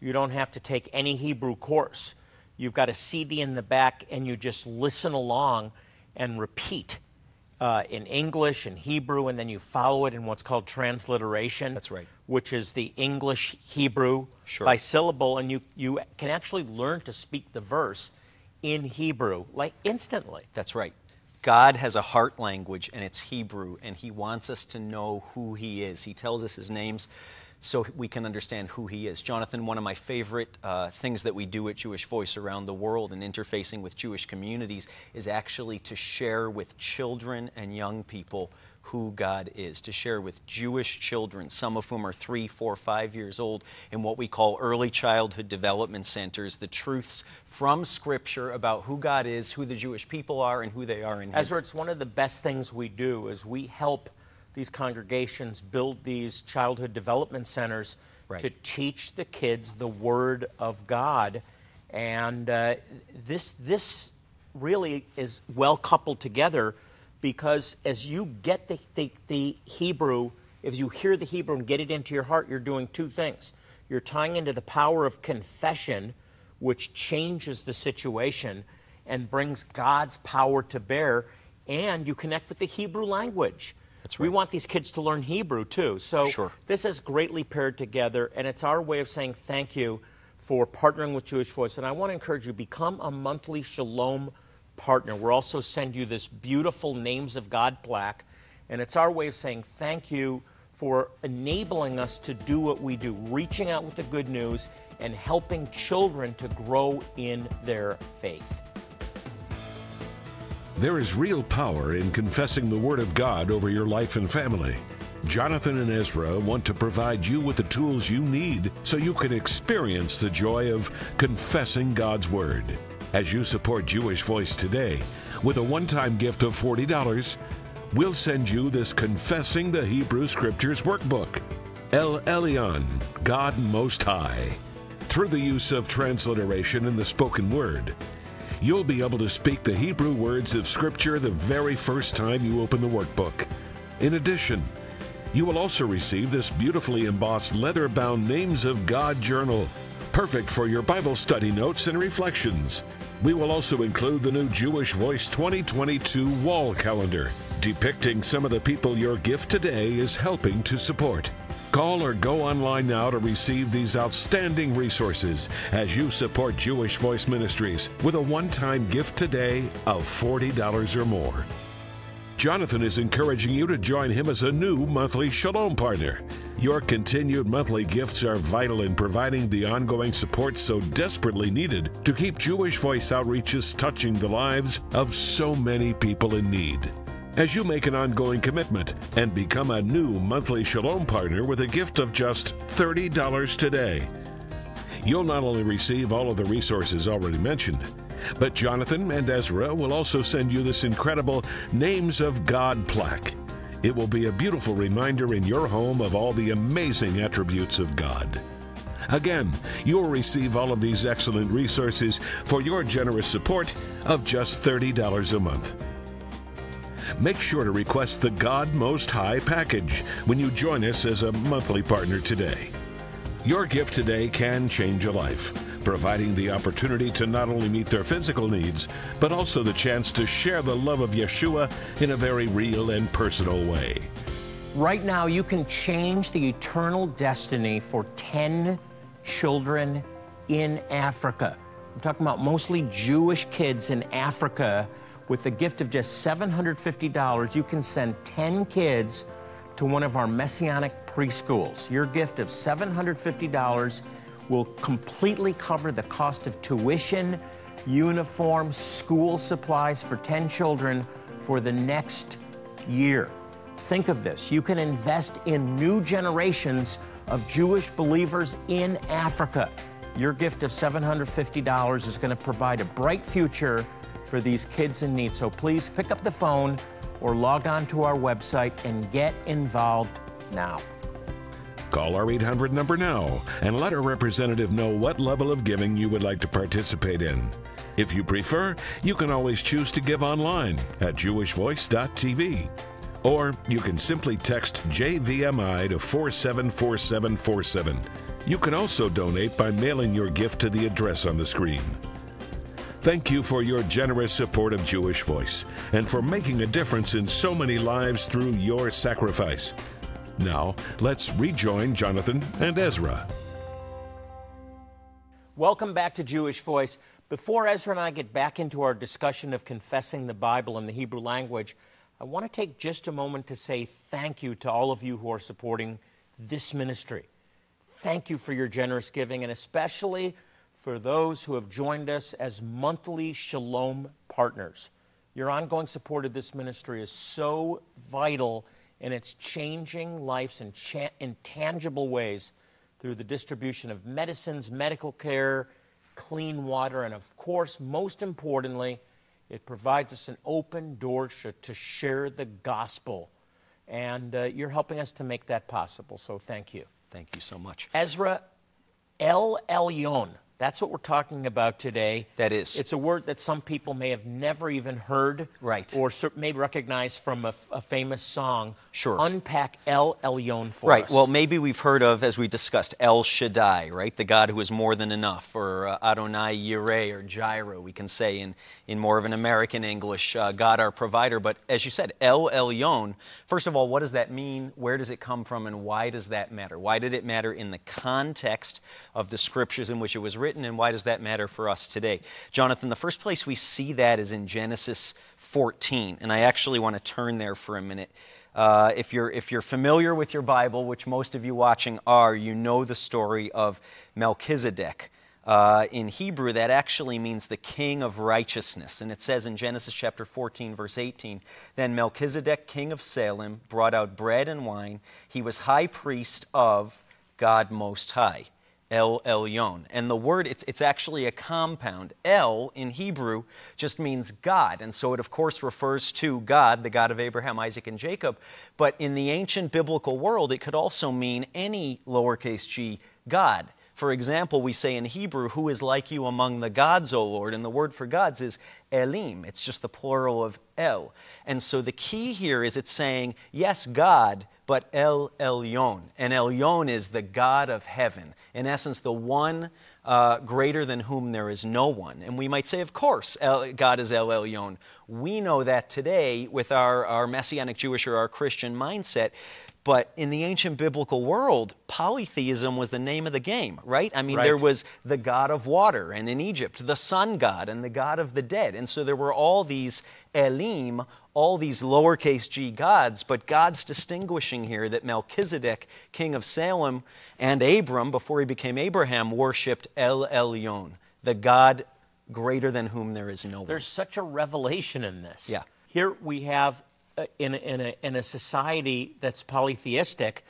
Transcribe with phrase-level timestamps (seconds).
[0.00, 2.14] You don't have to take any Hebrew course.
[2.56, 5.72] You've got a CD in the back, and you just listen along
[6.16, 6.98] and repeat
[7.60, 11.74] uh, in English and Hebrew, and then you follow it in what's called transliteration.
[11.74, 12.06] That's right.
[12.26, 14.64] Which is the English Hebrew Sure.
[14.64, 18.12] by syllable, and you, you can actually learn to speak the verse
[18.62, 20.44] in Hebrew, like instantly.
[20.54, 20.92] That's right.
[21.42, 25.54] God has a heart language, and it's Hebrew, and He wants us to know who
[25.54, 26.02] He is.
[26.02, 27.08] He tells us His names
[27.60, 29.20] so we can understand who He is.
[29.20, 32.74] Jonathan, one of my favorite uh, things that we do at Jewish Voice around the
[32.74, 38.50] world and interfacing with Jewish communities is actually to share with children and young people
[38.88, 43.14] who God is, to share with Jewish children, some of whom are three, four, five
[43.14, 48.84] years old, in what we call early childhood development centers, the truths from Scripture about
[48.84, 51.34] who God is, who the Jewish people are, and who they are in.
[51.34, 54.08] Ezra, it's one of the best things we do is we help
[54.58, 57.96] these congregations build these childhood development centers
[58.26, 58.40] Right.
[58.40, 61.40] to teach the kids the Word of God,
[61.88, 62.74] and uh,
[63.26, 64.12] this this
[64.52, 66.74] really is well coupled together
[67.22, 71.80] because as you get the, the, the Hebrew, if you hear the Hebrew and get
[71.80, 73.54] it into your heart, you're doing two things.
[73.88, 76.12] You're tying into the power of confession,
[76.58, 78.62] which changes the situation
[79.06, 81.24] and brings God's power to bear,
[81.66, 83.74] and you connect with the Hebrew language.
[84.08, 85.98] That's We want these kids to learn Hebrew too.
[85.98, 86.50] So Sure.
[86.66, 90.00] this is greatly paired together, and it's our way of saying thank you
[90.38, 91.76] for partnering with Jewish Voice.
[91.76, 94.30] And I want to encourage you become a monthly Shalom
[94.76, 95.14] partner.
[95.14, 98.24] We'll also send you this beautiful Names of God plaque,
[98.70, 102.96] and it's our way of saying thank you for enabling us to do what we
[102.96, 108.62] do, reaching out with the good news and helping children to grow in their faith.
[110.78, 114.76] There is real power in confessing the Word of God over your life and family.
[115.24, 119.32] Jonathan and Ezra want to provide you with the tools you need so you can
[119.32, 122.62] experience the joy of confessing God's Word.
[123.12, 125.00] As you support Jewish Voice today,
[125.42, 127.36] with a one time gift of $40,
[127.94, 131.42] we'll send you this Confessing the Hebrew Scriptures workbook.
[131.90, 132.86] El Elyon,
[133.24, 134.50] God Most High.
[135.08, 137.96] Through the use of transliteration in the spoken word,
[138.60, 142.60] you'll be able to speak the Hebrew words of Scripture the very first time you
[142.60, 143.46] open the workbook.
[144.00, 144.62] In addition,
[145.32, 149.68] you will also receive this beautifully embossed leather bound Names of God journal,
[150.12, 152.82] perfect for your Bible study notes and reflections.
[153.22, 158.60] We will also include the new Jewish Voice 2022 wall calendar, depicting some of the
[158.60, 161.30] people your gift today is helping to support.
[161.70, 167.28] Call or go online now to receive these outstanding resources as you support Jewish Voice
[167.28, 171.44] Ministries with a one time gift today of $40 or more.
[172.38, 176.22] Jonathan is encouraging you to join him as a new monthly Shalom partner.
[176.56, 182.12] Your continued monthly gifts are vital in providing the ongoing support so desperately needed to
[182.12, 186.90] keep Jewish Voice outreaches touching the lives of so many people in need.
[187.38, 191.68] As you make an ongoing commitment and become a new monthly Shalom partner with a
[191.68, 194.08] gift of just $30 today,
[195.04, 197.78] you'll not only receive all of the resources already mentioned,
[198.40, 203.34] but Jonathan and Ezra will also send you this incredible Names of God plaque.
[203.84, 207.94] It will be a beautiful reminder in your home of all the amazing attributes of
[207.94, 208.42] God.
[209.10, 209.52] Again,
[209.84, 213.72] you'll receive all of these excellent resources for your generous support
[214.06, 215.87] of just $30 a month
[217.18, 221.32] make sure to request the God Most High package when you join us as a
[221.32, 222.70] monthly partner today.
[223.44, 228.04] Your gift today can change a life, providing the opportunity to not only meet their
[228.04, 228.88] physical needs,
[229.20, 233.10] but also the chance to share the love of Yeshua in a very real and
[233.12, 233.96] personal way.
[234.74, 238.78] Right now, you can change the eternal destiny for 10
[239.24, 240.04] children
[240.48, 241.56] in Africa.
[241.94, 244.88] I'm talking about mostly Jewish kids in Africa
[245.28, 249.26] with the gift of just $750, you can send 10 kids
[249.76, 251.90] to one of our messianic preschools.
[251.90, 254.02] Your gift of $750
[254.48, 257.38] will completely cover the cost of tuition,
[257.86, 261.06] uniforms, school supplies for 10 children
[261.40, 262.38] for the next
[262.88, 263.30] year.
[263.76, 264.50] Think of this.
[264.50, 269.70] You can invest in new generations of Jewish believers in Africa.
[270.16, 273.86] Your gift of $750 is going to provide a bright future
[274.28, 275.34] for these kids in need.
[275.34, 276.76] So please pick up the phone
[277.20, 280.20] or log on to our website and get involved
[280.52, 280.78] now.
[281.90, 286.08] Call our 800 number now and let our representative know what level of giving you
[286.08, 287.50] would like to participate in.
[287.96, 292.70] If you prefer, you can always choose to give online at jewishvoice.tv.
[293.24, 298.00] Or you can simply text JVMI to 474747.
[298.46, 301.82] You can also donate by mailing your gift to the address on the screen.
[303.00, 307.28] Thank you for your generous support of Jewish Voice and for making a difference in
[307.28, 309.72] so many lives through your sacrifice.
[310.38, 313.28] Now, let's rejoin Jonathan and Ezra.
[315.54, 316.98] Welcome back to Jewish Voice.
[317.28, 320.92] Before Ezra and I get back into our discussion of confessing the Bible in the
[320.92, 321.76] Hebrew language,
[322.20, 325.16] I want to take just a moment to say thank you to all of you
[325.16, 326.00] who are supporting
[326.36, 327.28] this ministry.
[327.84, 330.34] Thank you for your generous giving, and especially
[330.78, 334.90] for those who have joined us as monthly Shalom partners.
[335.34, 338.64] Your ongoing support of this ministry is so vital
[339.00, 342.52] and it's changing lives in, cha- in tangible ways
[342.98, 345.68] through the distribution of medicines, medical care,
[346.14, 348.98] clean water, and of course, most importantly,
[349.50, 353.30] it provides us an open door sh- to share the gospel.
[353.86, 356.84] And uh, you're helping us to make that possible, so thank you.
[357.10, 357.88] Thank you so much.
[357.94, 358.42] Ezra
[359.20, 360.30] El Elyon.
[360.58, 362.26] That's what we're talking about today.
[362.34, 362.80] That is.
[362.80, 365.46] It's a word that some people may have never even heard.
[365.60, 365.94] Right.
[365.96, 368.74] Or may recognize from a, a, famous song.
[368.90, 369.18] Sure.
[369.20, 371.04] Unpack El Elyon for right.
[371.04, 371.10] us.
[371.10, 371.14] Right.
[371.14, 374.14] Well, maybe we've heard of, as we discussed, El Shaddai, right?
[374.16, 378.08] The God who is more than enough, or uh, Adonai Yireh, or Jireh, we can
[378.08, 378.56] say in,
[378.88, 381.38] in more of an American English, uh, God our provider.
[381.38, 383.14] But as you said, El Elyon,
[383.46, 384.72] first of all, what does that mean?
[384.74, 385.68] Where does it come from?
[385.68, 386.80] And why does that matter?
[386.80, 388.80] Why did it matter in the context
[389.14, 390.47] of the scriptures in which it was written?
[390.48, 392.20] Written, and why does that matter for us today?
[392.52, 396.96] Jonathan, the first place we see that is in Genesis 14, and I actually want
[396.96, 398.10] to turn there for a minute.
[398.54, 402.34] Uh, if, you're, if you're familiar with your Bible, which most of you watching are,
[402.34, 403.78] you know the story of
[404.16, 405.10] Melchizedek.
[405.44, 409.02] Uh, in Hebrew, that actually means the king of righteousness.
[409.02, 411.42] And it says in Genesis chapter 14, verse 18
[411.76, 415.00] Then Melchizedek, king of Salem, brought out bread and wine.
[415.28, 417.04] He was high priest of
[417.36, 418.44] God Most High.
[418.90, 419.84] El Elyon.
[419.90, 422.14] And the word, it's, it's actually a compound.
[422.24, 423.44] El in Hebrew
[423.76, 424.80] just means God.
[424.80, 428.38] And so it, of course, refers to God, the God of Abraham, Isaac, and Jacob.
[428.76, 433.66] But in the ancient biblical world, it could also mean any lowercase g God.
[433.98, 437.52] For example, we say in Hebrew, Who is like you among the gods, O Lord?
[437.52, 438.60] And the word for gods is
[438.92, 439.44] Elim.
[439.44, 441.12] It's just the plural of El.
[441.46, 446.02] And so the key here is it's saying, Yes, God, but El Elyon.
[446.16, 448.34] And Elyon is the God of heaven.
[448.54, 449.70] In essence, the one
[450.04, 452.22] uh, greater than whom there is no one.
[452.24, 454.78] And we might say, of course, El, God is El Elyon.
[455.06, 459.30] We know that today with our, our Messianic Jewish or our Christian mindset.
[459.84, 464.12] But in the ancient biblical world, polytheism was the name of the game, right?
[464.14, 464.44] I mean, right.
[464.44, 468.18] there was the god of water, and in Egypt, the sun god, and the god
[468.18, 468.74] of the dead.
[468.74, 470.02] And so there were all these
[470.34, 477.02] Elim, all these lowercase g gods, but God's distinguishing here that Melchizedek, king of Salem,
[477.38, 480.92] and Abram, before he became Abraham, worshipped El Elyon,
[481.22, 481.84] the God
[482.30, 483.66] greater than whom there is no one.
[483.66, 485.48] There's such a revelation in this.
[485.48, 485.62] Yeah.
[485.86, 486.82] Here we have
[487.38, 490.44] in, a, in, a, in a society that's polytheistic,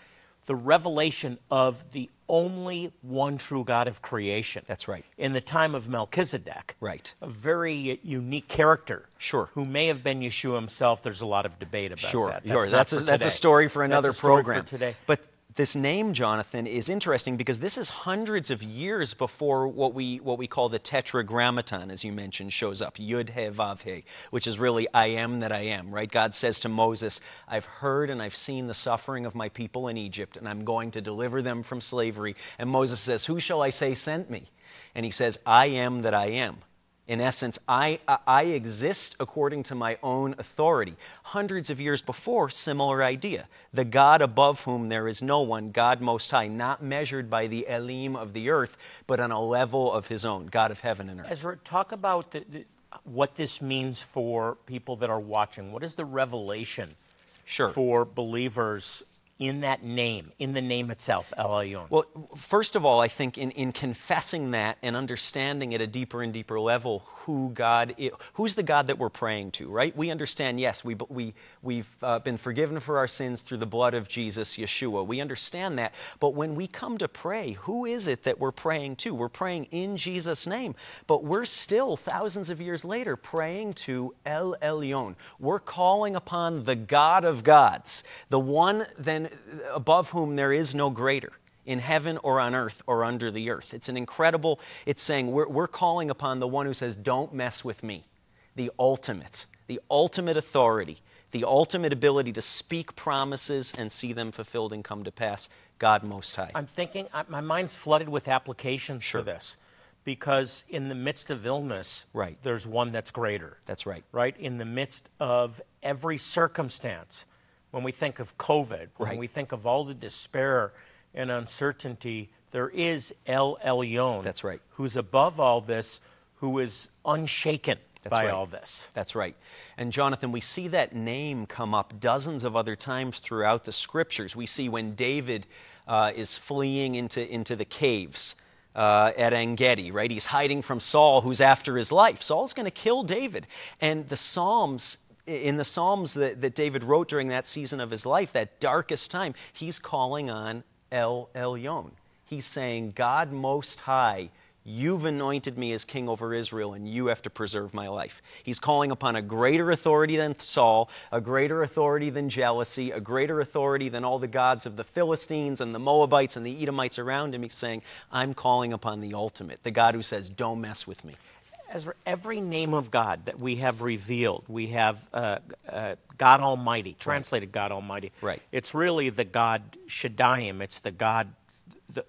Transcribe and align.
the 0.46 0.54
revelation 0.54 1.38
of 1.50 1.92
the 1.92 2.08
only 2.28 2.92
one 3.02 3.38
true 3.38 3.64
God 3.64 3.88
of 3.88 4.02
creation. 4.02 4.62
That's 4.66 4.86
right. 4.88 5.04
In 5.16 5.32
the 5.32 5.40
time 5.40 5.74
of 5.74 5.88
Melchizedek. 5.88 6.74
Right. 6.80 7.14
A 7.22 7.28
very 7.28 7.98
unique 8.02 8.48
character. 8.48 9.08
Sure. 9.18 9.48
Who 9.54 9.64
may 9.64 9.86
have 9.86 10.04
been 10.04 10.20
Yeshua 10.20 10.56
himself. 10.56 11.02
There's 11.02 11.22
a 11.22 11.26
lot 11.26 11.46
of 11.46 11.58
debate 11.58 11.92
about 11.92 12.10
sure, 12.10 12.28
that. 12.28 12.44
That's 12.44 12.64
sure. 12.64 12.70
That's, 12.70 12.92
a, 12.92 13.00
that's 13.00 13.24
a 13.24 13.30
story 13.30 13.68
for 13.68 13.82
another 13.82 14.08
that's 14.08 14.18
a 14.18 14.20
story 14.20 14.44
program. 14.44 14.64
For 14.64 14.68
today. 14.68 14.94
But 15.06 15.20
this 15.54 15.74
name, 15.74 16.12
Jonathan, 16.12 16.66
is 16.66 16.88
interesting 16.88 17.36
because 17.36 17.58
this 17.58 17.78
is 17.78 17.88
hundreds 17.88 18.50
of 18.50 18.62
years 18.62 19.14
before 19.14 19.66
what 19.66 19.94
we, 19.94 20.18
what 20.18 20.38
we 20.38 20.46
call 20.46 20.68
the 20.68 20.78
Tetragrammaton, 20.78 21.90
as 21.90 22.04
you 22.04 22.12
mentioned, 22.12 22.52
shows 22.52 22.82
up. 22.82 22.96
Yud 22.96 23.30
He 23.30 23.40
Vav 23.48 23.82
He, 23.82 24.04
which 24.30 24.46
is 24.46 24.58
really 24.58 24.86
I 24.92 25.06
am 25.06 25.40
that 25.40 25.50
I 25.50 25.60
am, 25.60 25.90
right? 25.90 26.10
God 26.10 26.34
says 26.34 26.60
to 26.60 26.68
Moses, 26.68 27.20
I've 27.48 27.64
heard 27.64 28.10
and 28.10 28.20
I've 28.20 28.36
seen 28.36 28.66
the 28.66 28.74
suffering 28.74 29.26
of 29.26 29.34
my 29.34 29.48
people 29.48 29.88
in 29.88 29.96
Egypt, 29.96 30.36
and 30.36 30.48
I'm 30.48 30.64
going 30.64 30.90
to 30.92 31.00
deliver 31.00 31.40
them 31.40 31.62
from 31.62 31.80
slavery. 31.80 32.36
And 32.58 32.68
Moses 32.68 33.00
says, 33.00 33.24
Who 33.26 33.40
shall 33.40 33.62
I 33.62 33.70
say 33.70 33.94
sent 33.94 34.30
me? 34.30 34.44
And 34.94 35.04
he 35.04 35.10
says, 35.10 35.38
I 35.46 35.66
am 35.66 36.02
that 36.02 36.14
I 36.14 36.26
am. 36.26 36.58
In 37.08 37.22
essence, 37.22 37.58
I, 37.66 38.00
uh, 38.06 38.18
I 38.26 38.44
exist 38.44 39.16
according 39.18 39.62
to 39.64 39.74
my 39.74 39.96
own 40.02 40.34
authority. 40.38 40.94
Hundreds 41.22 41.70
of 41.70 41.80
years 41.80 42.02
before, 42.02 42.50
similar 42.50 43.02
idea. 43.02 43.48
The 43.72 43.86
God 43.86 44.20
above 44.20 44.64
whom 44.64 44.90
there 44.90 45.08
is 45.08 45.22
no 45.22 45.40
one, 45.40 45.70
God 45.70 46.02
Most 46.02 46.30
High, 46.30 46.48
not 46.48 46.82
measured 46.82 47.30
by 47.30 47.46
the 47.46 47.66
Elim 47.66 48.14
of 48.14 48.34
the 48.34 48.50
earth, 48.50 48.76
but 49.06 49.20
on 49.20 49.30
a 49.30 49.40
level 49.40 49.90
of 49.90 50.06
his 50.08 50.26
own, 50.26 50.46
God 50.46 50.70
of 50.70 50.80
heaven 50.80 51.08
and 51.08 51.20
earth. 51.20 51.30
Ezra, 51.30 51.56
talk 51.64 51.92
about 51.92 52.30
the, 52.30 52.44
the, 52.50 52.64
what 53.04 53.34
this 53.36 53.62
means 53.62 54.02
for 54.02 54.58
people 54.66 54.96
that 54.96 55.08
are 55.08 55.20
watching. 55.20 55.72
What 55.72 55.82
is 55.82 55.94
the 55.94 56.04
revelation 56.04 56.94
sure. 57.46 57.70
for 57.70 58.04
believers 58.04 59.02
in 59.38 59.60
that 59.60 59.82
name, 59.84 60.32
in 60.38 60.52
the 60.52 60.60
name 60.60 60.90
itself, 60.90 61.32
El 61.36 61.50
Elyon? 61.50 61.88
Well, 61.90 62.06
first 62.36 62.74
of 62.74 62.84
all, 62.84 63.00
I 63.00 63.08
think 63.08 63.38
in, 63.38 63.52
in 63.52 63.72
confessing 63.72 64.50
that 64.50 64.78
and 64.82 64.96
understanding 64.96 65.74
at 65.74 65.80
a 65.80 65.86
deeper 65.86 66.22
and 66.22 66.32
deeper 66.32 66.58
level 66.58 67.04
who 67.06 67.50
God 67.50 67.94
is, 67.98 68.12
who's 68.34 68.54
the 68.54 68.62
God 68.62 68.88
that 68.88 68.98
we're 68.98 69.10
praying 69.10 69.52
to, 69.52 69.68
right? 69.68 69.96
We 69.96 70.10
understand, 70.10 70.58
yes, 70.58 70.84
we, 70.84 70.96
we, 71.08 71.34
we've 71.62 71.88
uh, 72.02 72.18
been 72.18 72.36
forgiven 72.36 72.80
for 72.80 72.98
our 72.98 73.06
sins 73.06 73.42
through 73.42 73.58
the 73.58 73.66
blood 73.66 73.94
of 73.94 74.08
Jesus, 74.08 74.56
Yeshua. 74.56 75.06
We 75.06 75.20
understand 75.20 75.78
that. 75.78 75.94
But 76.18 76.34
when 76.34 76.54
we 76.54 76.66
come 76.66 76.98
to 76.98 77.08
pray, 77.08 77.52
who 77.52 77.84
is 77.84 78.08
it 78.08 78.24
that 78.24 78.40
we're 78.40 78.50
praying 78.50 78.96
to? 78.96 79.14
We're 79.14 79.28
praying 79.28 79.64
in 79.66 79.96
Jesus' 79.96 80.46
name. 80.46 80.74
But 81.06 81.22
we're 81.22 81.44
still, 81.44 81.96
thousands 81.96 82.50
of 82.50 82.60
years 82.60 82.84
later, 82.84 83.16
praying 83.16 83.74
to 83.74 84.14
El 84.26 84.56
Elyon. 84.62 85.14
We're 85.38 85.60
calling 85.60 86.16
upon 86.16 86.64
the 86.64 86.76
God 86.76 87.24
of 87.24 87.44
gods, 87.44 88.04
the 88.30 88.40
one 88.40 88.86
then 88.98 89.27
above 89.72 90.10
whom 90.10 90.36
there 90.36 90.52
is 90.52 90.74
no 90.74 90.90
greater 90.90 91.32
in 91.66 91.78
heaven 91.78 92.18
or 92.22 92.40
on 92.40 92.54
earth 92.54 92.82
or 92.86 93.04
under 93.04 93.30
the 93.30 93.50
earth. 93.50 93.74
It's 93.74 93.88
an 93.88 93.96
incredible, 93.96 94.58
it's 94.86 95.02
saying 95.02 95.30
we're, 95.30 95.48
we're 95.48 95.68
calling 95.68 96.10
upon 96.10 96.40
the 96.40 96.48
one 96.48 96.66
who 96.66 96.74
says, 96.74 96.96
Don't 96.96 97.32
mess 97.34 97.64
with 97.64 97.82
me. 97.82 98.04
The 98.56 98.72
ultimate, 98.78 99.46
the 99.66 99.80
ultimate 99.90 100.36
authority, 100.36 100.98
the 101.30 101.44
ultimate 101.44 101.92
ability 101.92 102.32
to 102.32 102.42
speak 102.42 102.96
promises 102.96 103.74
and 103.76 103.92
see 103.92 104.12
them 104.12 104.32
fulfilled 104.32 104.72
and 104.72 104.82
come 104.82 105.04
to 105.04 105.12
pass, 105.12 105.48
God 105.78 106.02
Most 106.02 106.34
High. 106.34 106.50
I'm 106.54 106.66
thinking, 106.66 107.06
my 107.28 107.42
mind's 107.42 107.76
flooded 107.76 108.08
with 108.08 108.28
applications 108.28 109.04
sure. 109.04 109.20
for 109.20 109.24
this 109.24 109.58
because 110.04 110.64
in 110.70 110.88
the 110.88 110.94
midst 110.94 111.28
of 111.28 111.44
illness, 111.44 112.06
right. 112.14 112.38
there's 112.42 112.66
one 112.66 112.92
that's 112.92 113.10
greater. 113.10 113.58
That's 113.66 113.84
right. 113.84 114.02
Right? 114.10 114.34
In 114.38 114.56
the 114.56 114.64
midst 114.64 115.06
of 115.20 115.60
every 115.82 116.16
circumstance, 116.16 117.26
when 117.70 117.82
we 117.82 117.92
think 117.92 118.18
of 118.18 118.36
COVID, 118.38 118.88
when 118.96 119.10
right. 119.10 119.18
we 119.18 119.26
think 119.26 119.52
of 119.52 119.66
all 119.66 119.84
the 119.84 119.94
despair 119.94 120.72
and 121.14 121.30
uncertainty, 121.30 122.30
there 122.50 122.70
is 122.70 123.14
El 123.26 123.56
Elyon. 123.64 124.22
That's 124.22 124.44
right. 124.44 124.60
Who's 124.70 124.96
above 124.96 125.38
all 125.40 125.60
this, 125.60 126.00
who 126.36 126.58
is 126.58 126.90
unshaken 127.04 127.78
That's 128.02 128.12
by 128.12 128.26
right. 128.26 128.34
all 128.34 128.46
this. 128.46 128.90
That's 128.94 129.14
right. 129.14 129.36
And 129.76 129.92
Jonathan, 129.92 130.32
we 130.32 130.40
see 130.40 130.68
that 130.68 130.94
name 130.94 131.46
come 131.46 131.74
up 131.74 132.00
dozens 132.00 132.44
of 132.44 132.56
other 132.56 132.76
times 132.76 133.20
throughout 133.20 133.64
the 133.64 133.72
scriptures. 133.72 134.34
We 134.34 134.46
see 134.46 134.68
when 134.68 134.94
David 134.94 135.46
uh, 135.86 136.12
is 136.14 136.36
fleeing 136.36 136.94
into, 136.94 137.30
into 137.30 137.56
the 137.56 137.64
caves. 137.64 138.36
Uh, 138.74 139.12
at 139.16 139.32
Engedi, 139.32 139.90
right? 139.90 140.08
He's 140.08 140.26
hiding 140.26 140.62
from 140.62 140.78
Saul, 140.78 141.20
who's 141.20 141.40
after 141.40 141.76
his 141.76 141.90
life. 141.90 142.22
Saul's 142.22 142.52
going 142.52 142.66
to 142.66 142.70
kill 142.70 143.02
David. 143.02 143.48
And 143.80 144.08
the 144.08 144.14
Psalms 144.14 144.98
in 145.28 145.58
the 145.58 145.64
Psalms 145.64 146.14
that, 146.14 146.40
that 146.40 146.54
David 146.54 146.82
wrote 146.82 147.08
during 147.08 147.28
that 147.28 147.46
season 147.46 147.80
of 147.80 147.90
his 147.90 148.06
life, 148.06 148.32
that 148.32 148.58
darkest 148.60 149.10
time, 149.10 149.34
he's 149.52 149.78
calling 149.78 150.30
on 150.30 150.64
El 150.90 151.28
Elyon. 151.34 151.90
He's 152.24 152.46
saying, 152.46 152.92
God 152.94 153.30
Most 153.30 153.80
High, 153.80 154.30
you've 154.64 155.04
anointed 155.04 155.58
me 155.58 155.72
as 155.72 155.84
king 155.84 156.08
over 156.08 156.34
Israel, 156.34 156.74
and 156.74 156.88
you 156.88 157.06
have 157.06 157.22
to 157.22 157.30
preserve 157.30 157.74
my 157.74 157.88
life. 157.88 158.22
He's 158.42 158.58
calling 158.58 158.90
upon 158.90 159.16
a 159.16 159.22
greater 159.22 159.70
authority 159.70 160.16
than 160.16 160.38
Saul, 160.38 160.90
a 161.12 161.20
greater 161.20 161.62
authority 161.62 162.10
than 162.10 162.28
jealousy, 162.28 162.90
a 162.90 163.00
greater 163.00 163.40
authority 163.40 163.88
than 163.88 164.04
all 164.04 164.18
the 164.18 164.28
gods 164.28 164.66
of 164.66 164.76
the 164.76 164.84
Philistines 164.84 165.60
and 165.60 165.74
the 165.74 165.78
Moabites 165.78 166.36
and 166.36 166.44
the 166.44 166.62
Edomites 166.62 166.98
around 166.98 167.34
him. 167.34 167.42
He's 167.42 167.54
saying, 167.54 167.82
I'm 168.10 168.34
calling 168.34 168.72
upon 168.72 169.00
the 169.00 169.14
ultimate, 169.14 169.62
the 169.62 169.70
God 169.70 169.94
who 169.94 170.02
says, 170.02 170.28
Don't 170.28 170.60
mess 170.60 170.86
with 170.86 171.04
me. 171.04 171.16
Ezra, 171.70 171.94
every 172.06 172.40
name 172.40 172.74
of 172.74 172.90
God 172.90 173.26
that 173.26 173.38
we 173.40 173.56
have 173.56 173.82
revealed, 173.82 174.44
we 174.48 174.68
have 174.68 175.08
uh, 175.12 175.38
uh, 175.68 175.96
God 176.16 176.40
Almighty, 176.40 176.96
translated 176.98 177.48
right. 177.48 177.52
God 177.52 177.72
Almighty. 177.72 178.12
Right. 178.22 178.40
It's 178.52 178.74
really 178.74 179.10
the 179.10 179.24
God 179.24 179.62
Shaddayim. 179.86 180.60
It's 180.62 180.80
the 180.80 180.90
God, 180.90 181.28
the, 181.92 182.04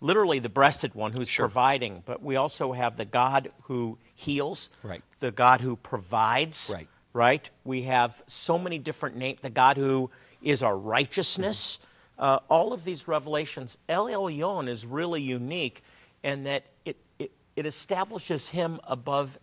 literally 0.00 0.38
the 0.38 0.48
breasted 0.48 0.94
one 0.94 1.12
who's 1.12 1.28
sure. 1.28 1.46
providing. 1.46 2.02
But 2.04 2.22
we 2.22 2.36
also 2.36 2.72
have 2.72 2.96
the 2.96 3.04
God 3.04 3.50
who 3.62 3.98
heals. 4.14 4.70
Right. 4.82 5.02
The 5.20 5.32
God 5.32 5.60
who 5.60 5.76
provides. 5.76 6.70
Right. 6.72 6.88
Right. 7.12 7.48
We 7.64 7.82
have 7.82 8.22
so 8.26 8.58
many 8.58 8.78
different 8.78 9.16
names. 9.16 9.40
The 9.40 9.50
God 9.50 9.76
who 9.76 10.10
is 10.42 10.62
our 10.62 10.76
righteousness. 10.76 11.78
Mm-hmm. 11.78 11.90
Uh, 12.16 12.38
all 12.48 12.72
of 12.72 12.84
these 12.84 13.08
revelations. 13.08 13.76
El 13.88 14.06
Elyon 14.06 14.68
is 14.68 14.86
really 14.86 15.20
unique, 15.20 15.82
and 16.22 16.46
that 16.46 16.62
it, 16.84 16.96
it 17.56 17.66
establishes 17.66 18.48
him 18.48 18.80
above 18.84 19.38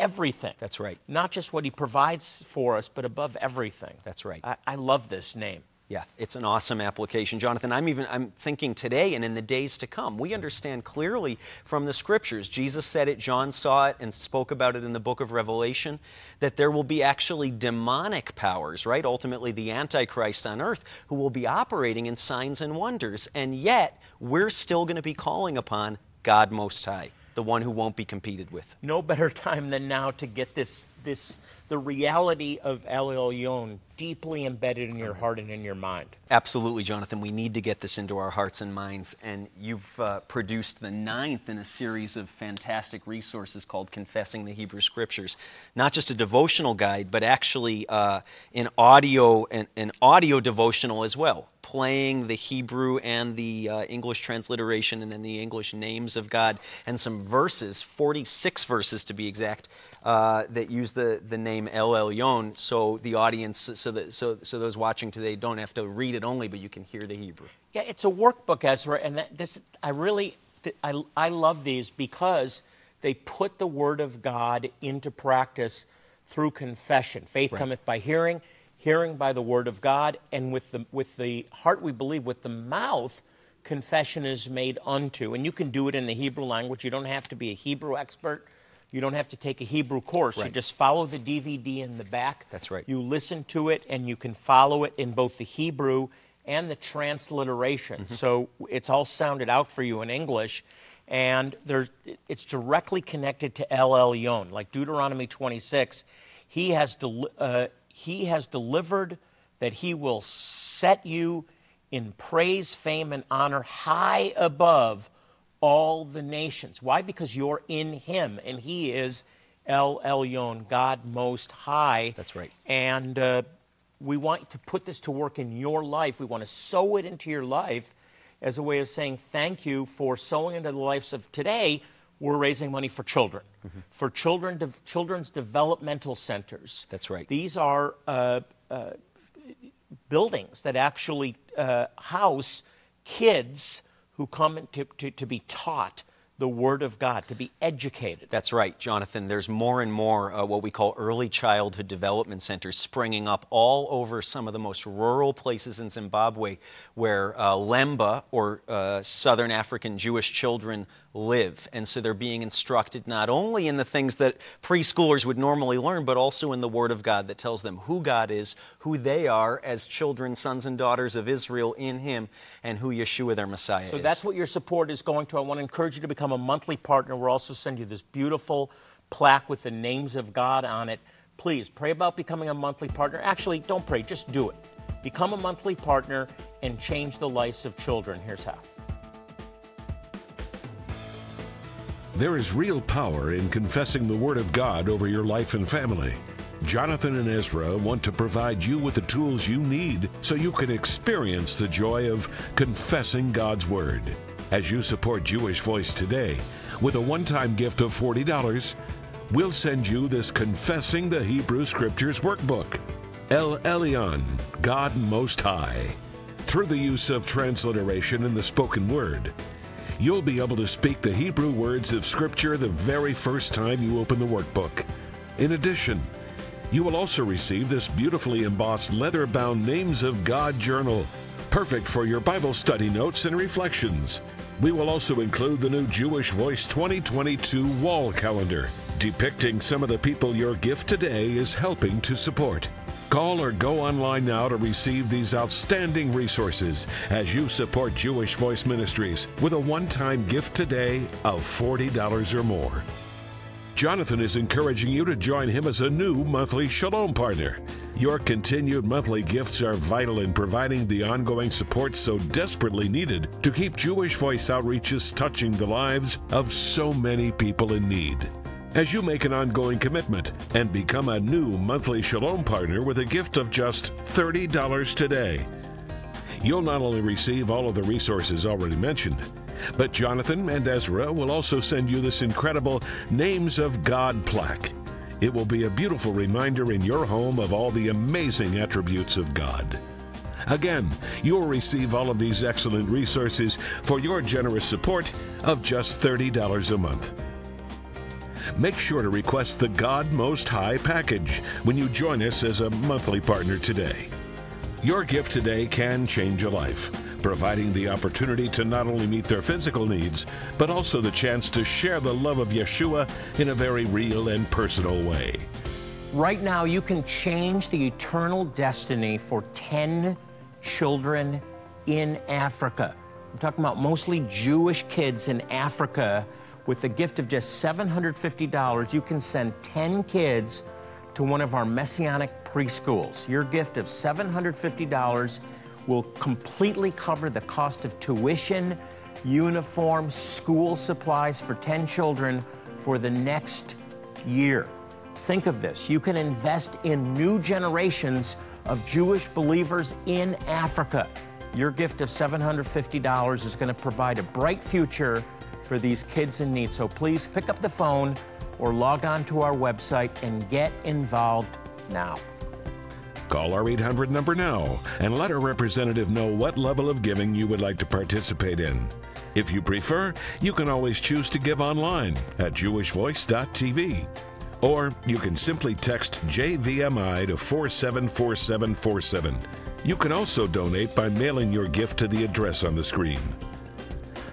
everything. 0.00 0.54
That's 0.58 0.80
right. 0.80 0.98
Not 1.08 1.30
just 1.30 1.52
what 1.52 1.64
he 1.64 1.70
provides 1.70 2.42
for 2.46 2.76
us, 2.76 2.88
but 2.88 3.04
above 3.04 3.36
everything. 3.36 3.94
That's 4.04 4.24
right. 4.24 4.40
I, 4.42 4.56
I 4.66 4.74
love 4.74 5.08
this 5.08 5.36
name. 5.36 5.62
Yeah, 5.92 6.04
it's 6.16 6.36
an 6.36 6.44
awesome 6.44 6.80
application, 6.80 7.38
Jonathan. 7.38 7.70
I'm 7.70 7.86
even 7.86 8.06
I'm 8.10 8.30
thinking 8.30 8.74
today 8.74 9.14
and 9.14 9.22
in 9.22 9.34
the 9.34 9.42
days 9.42 9.76
to 9.76 9.86
come. 9.86 10.16
We 10.16 10.32
understand 10.32 10.84
clearly 10.84 11.38
from 11.66 11.84
the 11.84 11.92
scriptures. 11.92 12.48
Jesus 12.48 12.86
said 12.86 13.08
it, 13.08 13.18
John 13.18 13.52
saw 13.52 13.88
it 13.88 13.96
and 14.00 14.14
spoke 14.14 14.52
about 14.52 14.74
it 14.74 14.84
in 14.84 14.94
the 14.94 15.00
book 15.00 15.20
of 15.20 15.32
Revelation 15.32 15.98
that 16.40 16.56
there 16.56 16.70
will 16.70 16.82
be 16.82 17.02
actually 17.02 17.50
demonic 17.50 18.34
powers, 18.34 18.86
right? 18.86 19.04
Ultimately 19.04 19.52
the 19.52 19.70
antichrist 19.70 20.46
on 20.46 20.62
earth 20.62 20.82
who 21.08 21.16
will 21.16 21.28
be 21.28 21.46
operating 21.46 22.06
in 22.06 22.16
signs 22.16 22.62
and 22.62 22.74
wonders. 22.74 23.28
And 23.34 23.54
yet, 23.54 24.00
we're 24.18 24.48
still 24.48 24.86
going 24.86 24.96
to 24.96 25.02
be 25.02 25.12
calling 25.12 25.58
upon 25.58 25.98
God 26.22 26.52
most 26.52 26.86
high, 26.86 27.10
the 27.34 27.42
one 27.42 27.62
who 27.62 27.70
won't 27.70 27.96
be 27.96 28.04
competed 28.04 28.50
with. 28.50 28.76
No 28.82 29.02
better 29.02 29.30
time 29.48 29.70
than 29.70 29.88
now 29.88 30.10
to 30.12 30.26
get 30.26 30.54
this 30.54 30.86
this 31.04 31.36
the 31.72 31.78
reality 31.78 32.58
of 32.62 32.84
El 32.86 33.08
Elyon 33.08 33.78
deeply 33.96 34.44
embedded 34.44 34.90
in 34.90 34.98
your 34.98 35.14
heart 35.14 35.38
and 35.38 35.48
in 35.48 35.62
your 35.62 35.74
mind. 35.74 36.06
Absolutely, 36.30 36.82
Jonathan. 36.82 37.22
We 37.22 37.30
need 37.30 37.54
to 37.54 37.62
get 37.62 37.80
this 37.80 37.96
into 37.96 38.18
our 38.18 38.28
hearts 38.28 38.60
and 38.60 38.74
minds. 38.74 39.16
And 39.22 39.48
you've 39.58 39.98
uh, 39.98 40.20
produced 40.20 40.82
the 40.82 40.90
ninth 40.90 41.48
in 41.48 41.56
a 41.56 41.64
series 41.64 42.18
of 42.18 42.28
fantastic 42.28 43.06
resources 43.06 43.64
called 43.64 43.90
Confessing 43.90 44.44
the 44.44 44.52
Hebrew 44.52 44.82
Scriptures. 44.82 45.38
Not 45.74 45.94
just 45.94 46.10
a 46.10 46.14
devotional 46.14 46.74
guide, 46.74 47.10
but 47.10 47.22
actually 47.22 47.88
uh, 47.88 48.20
an 48.54 48.68
audio 48.76 49.46
an, 49.46 49.66
an 49.74 49.92
audio 50.02 50.40
devotional 50.40 51.04
as 51.04 51.16
well 51.16 51.48
playing 51.62 52.26
the 52.26 52.34
Hebrew 52.34 52.98
and 52.98 53.34
the 53.34 53.70
uh, 53.70 53.82
English 53.84 54.20
transliteration 54.20 55.00
and 55.00 55.10
then 55.10 55.22
the 55.22 55.40
English 55.40 55.72
names 55.72 56.16
of 56.16 56.28
God 56.28 56.58
and 56.86 57.00
some 57.00 57.22
verses, 57.22 57.80
46 57.80 58.64
verses 58.64 59.04
to 59.04 59.14
be 59.14 59.26
exact, 59.26 59.68
uh, 60.04 60.44
that 60.50 60.70
use 60.70 60.92
the, 60.92 61.20
the 61.28 61.38
name 61.38 61.68
El 61.68 61.90
Elyon, 61.90 62.56
so 62.56 62.98
the 62.98 63.14
audience, 63.14 63.70
so 63.74 63.90
that 63.92 64.12
so 64.12 64.38
so 64.42 64.58
those 64.58 64.76
watching 64.76 65.10
today 65.10 65.36
don't 65.36 65.58
have 65.58 65.72
to 65.74 65.86
read 65.86 66.14
it 66.14 66.24
only, 66.24 66.48
but 66.48 66.58
you 66.58 66.68
can 66.68 66.84
hear 66.84 67.06
the 67.06 67.16
Hebrew. 67.16 67.48
Yeah, 67.72 67.82
it's 67.82 68.04
a 68.04 68.08
workbook, 68.08 68.64
Ezra, 68.64 68.98
and 68.98 69.18
that, 69.18 69.36
this 69.36 69.60
I 69.82 69.90
really 69.90 70.36
I 70.82 71.02
I 71.16 71.28
love 71.28 71.64
these 71.64 71.90
because 71.90 72.62
they 73.00 73.14
put 73.14 73.58
the 73.58 73.66
Word 73.66 74.00
of 74.00 74.22
God 74.22 74.70
into 74.80 75.10
practice 75.10 75.86
through 76.26 76.52
confession. 76.52 77.24
Faith 77.26 77.52
right. 77.52 77.58
cometh 77.58 77.84
by 77.84 77.98
hearing, 77.98 78.40
hearing 78.78 79.16
by 79.16 79.32
the 79.32 79.42
Word 79.42 79.68
of 79.68 79.80
God, 79.80 80.18
and 80.32 80.52
with 80.52 80.70
the 80.72 80.84
with 80.92 81.16
the 81.16 81.46
heart 81.52 81.80
we 81.80 81.92
believe, 81.92 82.26
with 82.26 82.42
the 82.42 82.48
mouth 82.48 83.22
confession 83.64 84.24
is 84.24 84.50
made 84.50 84.78
unto. 84.84 85.34
And 85.34 85.44
you 85.44 85.52
can 85.52 85.70
do 85.70 85.88
it 85.88 85.94
in 85.94 86.06
the 86.06 86.14
Hebrew 86.14 86.44
language. 86.44 86.84
You 86.84 86.90
don't 86.90 87.04
have 87.04 87.28
to 87.28 87.36
be 87.36 87.50
a 87.50 87.54
Hebrew 87.54 87.96
expert 87.96 88.46
you 88.92 89.00
don't 89.00 89.14
have 89.14 89.28
to 89.28 89.36
take 89.36 89.60
a 89.60 89.64
Hebrew 89.64 90.02
course. 90.02 90.36
Right. 90.36 90.46
You 90.46 90.52
just 90.52 90.74
follow 90.74 91.06
the 91.06 91.18
DVD 91.18 91.78
in 91.78 91.98
the 91.98 92.04
back. 92.04 92.46
That's 92.50 92.70
right. 92.70 92.84
You 92.86 93.00
listen 93.00 93.44
to 93.44 93.70
it, 93.70 93.84
and 93.88 94.06
you 94.06 94.16
can 94.16 94.34
follow 94.34 94.84
it 94.84 94.92
in 94.98 95.12
both 95.12 95.38
the 95.38 95.44
Hebrew 95.44 96.08
and 96.44 96.70
the 96.70 96.76
transliteration. 96.76 98.02
Mm-hmm. 98.02 98.14
So 98.14 98.50
it's 98.68 98.90
all 98.90 99.06
sounded 99.06 99.48
out 99.48 99.66
for 99.72 99.82
you 99.82 100.02
in 100.02 100.10
English. 100.10 100.62
And 101.08 101.56
there's, 101.64 101.90
it's 102.28 102.44
directly 102.44 103.00
connected 103.00 103.54
to 103.56 103.72
El 103.72 103.90
Elyon, 103.92 104.50
like 104.50 104.70
Deuteronomy 104.72 105.26
26. 105.26 106.04
He 106.46 106.70
has, 106.70 106.94
del- 106.96 107.30
uh, 107.38 107.68
he 107.88 108.26
has 108.26 108.46
delivered 108.46 109.18
that 109.58 109.72
he 109.72 109.94
will 109.94 110.20
set 110.20 111.06
you 111.06 111.46
in 111.90 112.12
praise, 112.18 112.74
fame, 112.74 113.12
and 113.12 113.24
honor 113.30 113.62
high 113.62 114.32
above 114.36 115.10
all 115.62 116.04
the 116.04 116.20
nations. 116.20 116.82
Why? 116.82 117.00
Because 117.00 117.34
you're 117.34 117.62
in 117.68 117.94
Him, 117.94 118.38
and 118.44 118.60
He 118.60 118.92
is 118.92 119.24
El 119.64 120.00
Elyon, 120.00 120.68
God 120.68 121.06
Most 121.06 121.52
High. 121.52 122.12
That's 122.16 122.36
right. 122.36 122.52
And 122.66 123.18
uh, 123.18 123.42
we 124.00 124.18
want 124.18 124.50
to 124.50 124.58
put 124.58 124.84
this 124.84 125.00
to 125.00 125.10
work 125.10 125.38
in 125.38 125.56
your 125.56 125.84
life. 125.84 126.20
We 126.20 126.26
want 126.26 126.42
to 126.42 126.46
sow 126.46 126.96
it 126.96 127.06
into 127.06 127.30
your 127.30 127.44
life 127.44 127.94
as 128.42 128.58
a 128.58 128.62
way 128.62 128.80
of 128.80 128.88
saying 128.88 129.18
thank 129.18 129.64
you 129.64 129.86
for 129.86 130.16
sowing 130.16 130.56
into 130.56 130.72
the 130.72 130.78
lives 130.78 131.12
of 131.12 131.30
today. 131.30 131.80
We're 132.18 132.36
raising 132.36 132.70
money 132.70 132.88
for 132.88 133.04
children, 133.04 133.44
mm-hmm. 133.66 133.78
for 133.90 134.10
children, 134.10 134.58
de- 134.58 134.70
children's 134.84 135.30
developmental 135.30 136.16
centers. 136.16 136.86
That's 136.90 137.08
right. 137.08 137.26
These 137.26 137.56
are 137.56 137.94
uh, 138.08 138.40
uh, 138.70 138.90
buildings 140.08 140.62
that 140.62 140.74
actually 140.74 141.36
uh, 141.56 141.86
house 141.98 142.64
kids 143.04 143.82
who 144.22 144.26
come 144.28 144.68
to, 144.70 144.84
to, 144.98 145.10
to 145.10 145.26
be 145.26 145.42
taught 145.48 146.04
the 146.38 146.46
Word 146.46 146.84
of 146.84 146.96
God, 147.00 147.26
to 147.26 147.34
be 147.34 147.50
educated. 147.60 148.28
That's 148.30 148.52
right, 148.52 148.78
Jonathan. 148.78 149.26
There's 149.26 149.48
more 149.48 149.82
and 149.82 149.92
more 149.92 150.32
uh, 150.32 150.44
what 150.44 150.62
we 150.62 150.70
call 150.70 150.94
early 150.96 151.28
childhood 151.28 151.88
development 151.88 152.40
centers 152.40 152.78
springing 152.78 153.26
up 153.26 153.46
all 153.50 153.88
over 153.90 154.22
some 154.22 154.46
of 154.46 154.52
the 154.52 154.60
most 154.60 154.86
rural 154.86 155.34
places 155.34 155.80
in 155.80 155.90
Zimbabwe 155.90 156.58
where 156.94 157.36
uh, 157.36 157.54
Lemba 157.54 158.22
or 158.30 158.62
uh, 158.68 159.02
Southern 159.02 159.50
African 159.50 159.98
Jewish 159.98 160.32
children 160.32 160.86
live. 161.14 161.68
And 161.72 161.86
so 161.86 162.00
they're 162.00 162.14
being 162.14 162.42
instructed 162.42 163.06
not 163.06 163.28
only 163.28 163.68
in 163.68 163.76
the 163.76 163.84
things 163.84 164.16
that 164.16 164.36
preschoolers 164.62 165.26
would 165.26 165.38
normally 165.38 165.78
learn, 165.78 166.04
but 166.04 166.16
also 166.16 166.52
in 166.52 166.60
the 166.60 166.68
Word 166.68 166.90
of 166.90 167.02
God 167.02 167.28
that 167.28 167.38
tells 167.38 167.62
them 167.62 167.78
who 167.78 168.00
God 168.00 168.30
is, 168.30 168.56
who 168.80 168.96
they 168.96 169.26
are 169.26 169.60
as 169.62 169.86
children, 169.86 170.34
sons, 170.34 170.66
and 170.66 170.78
daughters 170.78 171.16
of 171.16 171.28
Israel 171.28 171.74
in 171.74 171.98
Him, 171.98 172.28
and 172.62 172.78
who 172.78 172.90
Yeshua, 172.90 173.36
their 173.36 173.46
Messiah, 173.46 173.86
so 173.86 173.96
is. 173.96 174.02
So 174.02 174.02
that's 174.02 174.24
what 174.24 174.36
your 174.36 174.46
support 174.46 174.90
is 174.90 175.02
going 175.02 175.26
to. 175.26 175.38
I 175.38 175.40
want 175.40 175.58
to 175.58 175.62
encourage 175.62 175.96
you 175.96 176.02
to 176.02 176.08
become 176.08 176.32
a 176.32 176.38
monthly 176.38 176.76
partner. 176.76 177.16
We'll 177.16 177.30
also 177.30 177.52
send 177.52 177.78
you 177.78 177.84
this 177.84 178.02
beautiful 178.02 178.70
plaque 179.10 179.48
with 179.48 179.62
the 179.62 179.70
names 179.70 180.16
of 180.16 180.32
God 180.32 180.64
on 180.64 180.88
it. 180.88 181.00
Please 181.36 181.68
pray 181.68 181.90
about 181.90 182.16
becoming 182.16 182.48
a 182.48 182.54
monthly 182.54 182.88
partner. 182.88 183.20
Actually, 183.22 183.58
don't 183.60 183.84
pray, 183.84 184.02
just 184.02 184.30
do 184.32 184.48
it. 184.48 184.56
Become 185.02 185.32
a 185.32 185.36
monthly 185.36 185.74
partner 185.74 186.28
and 186.62 186.78
change 186.78 187.18
the 187.18 187.28
lives 187.28 187.66
of 187.66 187.76
children. 187.76 188.20
Here's 188.20 188.44
how. 188.44 188.58
There 192.22 192.36
is 192.36 192.54
real 192.54 192.80
power 192.82 193.32
in 193.32 193.48
confessing 193.48 194.06
the 194.06 194.14
Word 194.14 194.36
of 194.36 194.52
God 194.52 194.88
over 194.88 195.08
your 195.08 195.24
life 195.24 195.54
and 195.54 195.68
family. 195.68 196.14
Jonathan 196.62 197.16
and 197.16 197.28
Ezra 197.28 197.76
want 197.76 198.00
to 198.04 198.12
provide 198.12 198.62
you 198.62 198.78
with 198.78 198.94
the 198.94 199.00
tools 199.00 199.48
you 199.48 199.58
need 199.58 200.08
so 200.20 200.36
you 200.36 200.52
can 200.52 200.70
experience 200.70 201.56
the 201.56 201.66
joy 201.66 202.12
of 202.12 202.28
confessing 202.54 203.32
God's 203.32 203.66
Word. 203.66 204.02
As 204.52 204.70
you 204.70 204.82
support 204.82 205.24
Jewish 205.24 205.58
Voice 205.58 205.92
today 205.92 206.38
with 206.80 206.94
a 206.94 207.00
one 207.00 207.24
time 207.24 207.56
gift 207.56 207.80
of 207.80 207.90
$40, 207.90 208.76
we'll 209.32 209.50
send 209.50 209.88
you 209.88 210.06
this 210.06 210.30
Confessing 210.30 211.08
the 211.08 211.24
Hebrew 211.24 211.64
Scriptures 211.64 212.20
workbook. 212.20 212.78
El 213.30 213.58
Elyon, 213.58 214.22
God 214.62 214.96
Most 214.96 215.40
High. 215.40 215.88
Through 216.46 216.66
the 216.66 216.78
use 216.78 217.10
of 217.10 217.26
transliteration 217.26 218.22
in 218.22 218.32
the 218.32 218.44
spoken 218.44 218.86
word, 218.86 219.32
you'll 220.02 220.20
be 220.20 220.40
able 220.40 220.56
to 220.56 220.66
speak 220.66 221.00
the 221.00 221.12
Hebrew 221.12 221.52
words 221.52 221.92
of 221.92 222.04
Scripture 222.04 222.56
the 222.56 222.66
very 222.66 223.12
first 223.12 223.54
time 223.54 223.80
you 223.80 224.00
open 224.00 224.18
the 224.18 224.26
workbook. 224.26 224.84
In 225.38 225.52
addition, 225.52 226.00
you 226.72 226.82
will 226.82 226.96
also 226.96 227.24
receive 227.24 227.68
this 227.68 227.88
beautifully 227.88 228.42
embossed 228.42 228.92
leather 228.92 229.28
bound 229.28 229.64
Names 229.64 230.02
of 230.02 230.24
God 230.24 230.58
journal, 230.58 231.06
perfect 231.50 231.86
for 231.86 232.04
your 232.04 232.18
Bible 232.18 232.52
study 232.52 232.90
notes 232.90 233.26
and 233.26 233.36
reflections. 233.36 234.22
We 234.60 234.72
will 234.72 234.90
also 234.90 235.20
include 235.20 235.60
the 235.60 235.70
new 235.70 235.86
Jewish 235.86 236.32
Voice 236.32 236.66
2022 236.66 237.68
wall 237.74 238.12
calendar, 238.12 238.70
depicting 238.98 239.60
some 239.60 239.84
of 239.84 239.88
the 239.88 239.98
people 239.98 240.34
your 240.34 240.56
gift 240.56 240.88
today 240.88 241.30
is 241.30 241.54
helping 241.54 242.00
to 242.00 242.16
support. 242.16 242.68
Call 243.12 243.42
or 243.42 243.52
go 243.52 243.78
online 243.78 244.24
now 244.24 244.48
to 244.48 244.56
receive 244.56 245.10
these 245.10 245.34
outstanding 245.34 246.14
resources 246.14 246.86
as 247.10 247.34
you 247.34 247.46
support 247.46 247.94
Jewish 247.94 248.36
Voice 248.36 248.64
Ministries 248.64 249.28
with 249.42 249.52
a 249.52 249.58
one 249.58 249.86
time 249.86 250.26
gift 250.28 250.54
today 250.54 251.06
of 251.22 251.42
$40 251.42 252.34
or 252.34 252.42
more. 252.42 252.82
Jonathan 253.74 254.22
is 254.22 254.36
encouraging 254.36 254.90
you 254.90 255.04
to 255.04 255.14
join 255.14 255.46
him 255.46 255.66
as 255.66 255.82
a 255.82 255.90
new 255.90 256.24
monthly 256.24 256.68
Shalom 256.68 257.12
partner. 257.12 257.60
Your 257.96 258.18
continued 258.18 258.86
monthly 258.86 259.22
gifts 259.22 259.60
are 259.60 259.74
vital 259.74 260.20
in 260.20 260.32
providing 260.32 260.86
the 260.86 261.02
ongoing 261.02 261.50
support 261.50 261.94
so 261.94 262.18
desperately 262.18 262.88
needed 262.88 263.28
to 263.42 263.50
keep 263.50 263.76
Jewish 263.76 264.14
Voice 264.14 264.48
outreaches 264.48 265.14
touching 265.14 265.52
the 265.52 265.66
lives 265.66 266.16
of 266.30 266.50
so 266.50 266.94
many 266.94 267.30
people 267.30 267.74
in 267.74 267.86
need 267.90 268.30
as 268.74 268.92
you 268.92 269.02
make 269.02 269.24
an 269.24 269.32
ongoing 269.32 269.78
commitment 269.78 270.32
and 270.54 270.72
become 270.72 271.08
a 271.08 271.20
new 271.20 271.58
monthly 271.58 272.00
Shalom 272.00 272.42
partner 272.42 272.82
with 272.82 272.98
a 272.98 273.04
gift 273.04 273.36
of 273.36 273.50
just 273.50 273.94
$30 273.96 274.94
today. 274.94 275.44
You'll 276.42 276.62
not 276.62 276.80
only 276.80 277.00
receive 277.00 277.50
all 277.50 277.68
of 277.68 277.74
the 277.74 277.82
resources 277.82 278.46
already 278.46 278.76
mentioned, 278.76 279.18
but 279.76 279.92
Jonathan 279.92 280.48
and 280.48 280.66
Ezra 280.66 281.12
will 281.12 281.30
also 281.30 281.60
send 281.60 281.90
you 281.90 282.00
this 282.00 282.22
incredible 282.22 282.82
Names 283.10 283.58
of 283.58 283.84
God 283.84 284.24
plaque. 284.24 284.72
It 285.20 285.32
will 285.32 285.44
be 285.44 285.64
a 285.64 285.70
beautiful 285.70 286.12
reminder 286.12 286.72
in 286.72 286.80
your 286.80 287.04
home 287.04 287.38
of 287.38 287.52
all 287.52 287.70
the 287.70 287.90
amazing 287.90 288.58
attributes 288.58 289.16
of 289.16 289.34
God. 289.34 289.78
Again, 290.48 290.90
you'll 291.22 291.46
receive 291.46 291.94
all 291.94 292.10
of 292.10 292.18
these 292.18 292.42
excellent 292.42 292.88
resources 292.88 293.56
for 293.84 294.00
your 294.00 294.20
generous 294.20 294.64
support 294.64 295.12
of 295.44 295.62
just 295.62 296.00
$30 296.00 296.74
a 296.74 296.78
month. 296.78 297.31
Make 298.58 298.76
sure 298.76 299.02
to 299.02 299.08
request 299.08 299.58
the 299.58 299.68
God 299.68 300.10
Most 300.12 300.48
High 300.48 300.78
package 300.78 301.40
when 301.64 301.76
you 301.76 301.88
join 301.88 302.22
us 302.22 302.44
as 302.44 302.60
a 302.60 302.70
monthly 302.70 303.20
partner 303.20 303.58
today. 303.58 304.08
Your 304.82 305.04
gift 305.04 305.32
today 305.32 305.66
can 305.66 306.06
change 306.06 306.42
a 306.42 306.50
life, 306.50 306.90
providing 307.22 307.72
the 307.72 307.88
opportunity 307.88 308.48
to 308.48 308.64
not 308.64 308.86
only 308.86 309.06
meet 309.06 309.24
their 309.24 309.42
physical 309.42 309.86
needs, 309.86 310.26
but 310.58 310.70
also 310.70 311.00
the 311.00 311.10
chance 311.10 311.48
to 311.50 311.64
share 311.64 312.00
the 312.00 312.12
love 312.12 312.38
of 312.38 312.48
Yeshua 312.48 313.08
in 313.38 313.50
a 313.50 313.54
very 313.54 313.84
real 313.86 314.28
and 314.28 314.50
personal 314.50 315.02
way. 315.08 315.36
Right 316.12 316.42
now, 316.42 316.64
you 316.64 316.82
can 316.82 317.02
change 317.04 317.68
the 317.68 317.86
eternal 317.86 318.44
destiny 318.44 319.16
for 319.16 319.44
10 319.54 320.16
children 320.60 321.40
in 321.86 322.16
Africa. 322.28 322.94
I'm 323.32 323.38
talking 323.38 323.64
about 323.64 323.78
mostly 323.78 324.20
Jewish 324.28 324.84
kids 324.88 325.28
in 325.28 325.40
Africa. 325.42 326.26
With 326.66 326.84
a 326.84 326.88
gift 326.88 327.18
of 327.18 327.26
just 327.26 327.62
$750, 327.62 328.92
you 328.92 329.00
can 329.00 329.20
send 329.20 329.52
10 329.62 330.04
kids 330.04 330.62
to 331.14 331.24
one 331.24 331.40
of 331.40 331.54
our 331.54 331.64
messianic 331.64 332.44
preschools. 332.44 333.28
Your 333.28 333.42
gift 333.42 333.76
of 333.76 333.86
$750 333.86 335.40
will 335.88 336.04
completely 336.04 336.92
cover 336.92 337.28
the 337.28 337.40
cost 337.42 337.84
of 337.84 337.98
tuition, 337.98 338.78
uniforms, 339.24 340.14
school 340.14 340.76
supplies 340.76 341.40
for 341.40 341.54
10 341.56 341.86
children 341.86 342.44
for 342.78 342.96
the 342.96 343.10
next 343.10 343.76
year. 344.24 344.68
Think 345.14 345.46
of 345.46 345.60
this 345.62 345.90
you 345.90 346.00
can 346.00 346.16
invest 346.16 346.76
in 346.84 347.14
new 347.14 347.38
generations 347.40 348.36
of 348.66 348.84
Jewish 348.84 349.28
believers 349.28 349.94
in 350.06 350.36
Africa. 350.46 351.08
Your 351.54 351.70
gift 351.70 352.00
of 352.00 352.08
$750 352.08 353.44
is 353.44 353.56
going 353.56 353.68
to 353.68 353.74
provide 353.74 354.18
a 354.18 354.22
bright 354.22 354.62
future 354.62 355.22
for 355.72 355.78
these 355.78 356.02
kids 356.02 356.42
in 356.42 356.52
need. 356.52 356.70
So 356.70 356.86
please 356.86 357.28
pick 357.28 357.48
up 357.48 357.62
the 357.62 357.68
phone 357.68 358.14
or 358.58 358.74
log 358.74 359.06
on 359.06 359.24
to 359.24 359.40
our 359.40 359.54
website 359.54 360.22
and 360.22 360.46
get 360.50 360.70
involved 360.84 361.56
now. 361.88 362.16
Call 363.30 363.54
our 363.54 363.66
800 363.66 364.10
number 364.10 364.34
now 364.34 364.78
and 365.00 365.16
let 365.16 365.30
our 365.30 365.40
representative 365.40 366.10
know 366.10 366.26
what 366.26 366.58
level 366.58 366.90
of 366.90 367.00
giving 367.00 367.34
you 367.34 367.46
would 367.46 367.62
like 367.62 367.78
to 367.78 367.86
participate 367.86 368.60
in. 368.60 368.86
If 369.34 369.50
you 369.50 369.62
prefer, 369.62 370.12
you 370.42 370.52
can 370.52 370.68
always 370.68 371.00
choose 371.00 371.30
to 371.30 371.38
give 371.38 371.62
online 371.62 372.18
at 372.38 372.52
jewishvoice.tv. 372.52 374.06
Or 374.60 374.92
you 375.06 375.16
can 375.16 375.34
simply 375.34 375.74
text 375.74 376.20
JVMI 376.26 377.28
to 377.28 377.38
474747. 377.38 379.38
You 379.84 379.96
can 379.96 380.12
also 380.12 380.46
donate 380.46 380.94
by 380.94 381.08
mailing 381.08 381.50
your 381.50 381.66
gift 381.66 381.98
to 382.00 382.08
the 382.08 382.24
address 382.24 382.62
on 382.62 382.74
the 382.74 382.84
screen. 382.84 383.20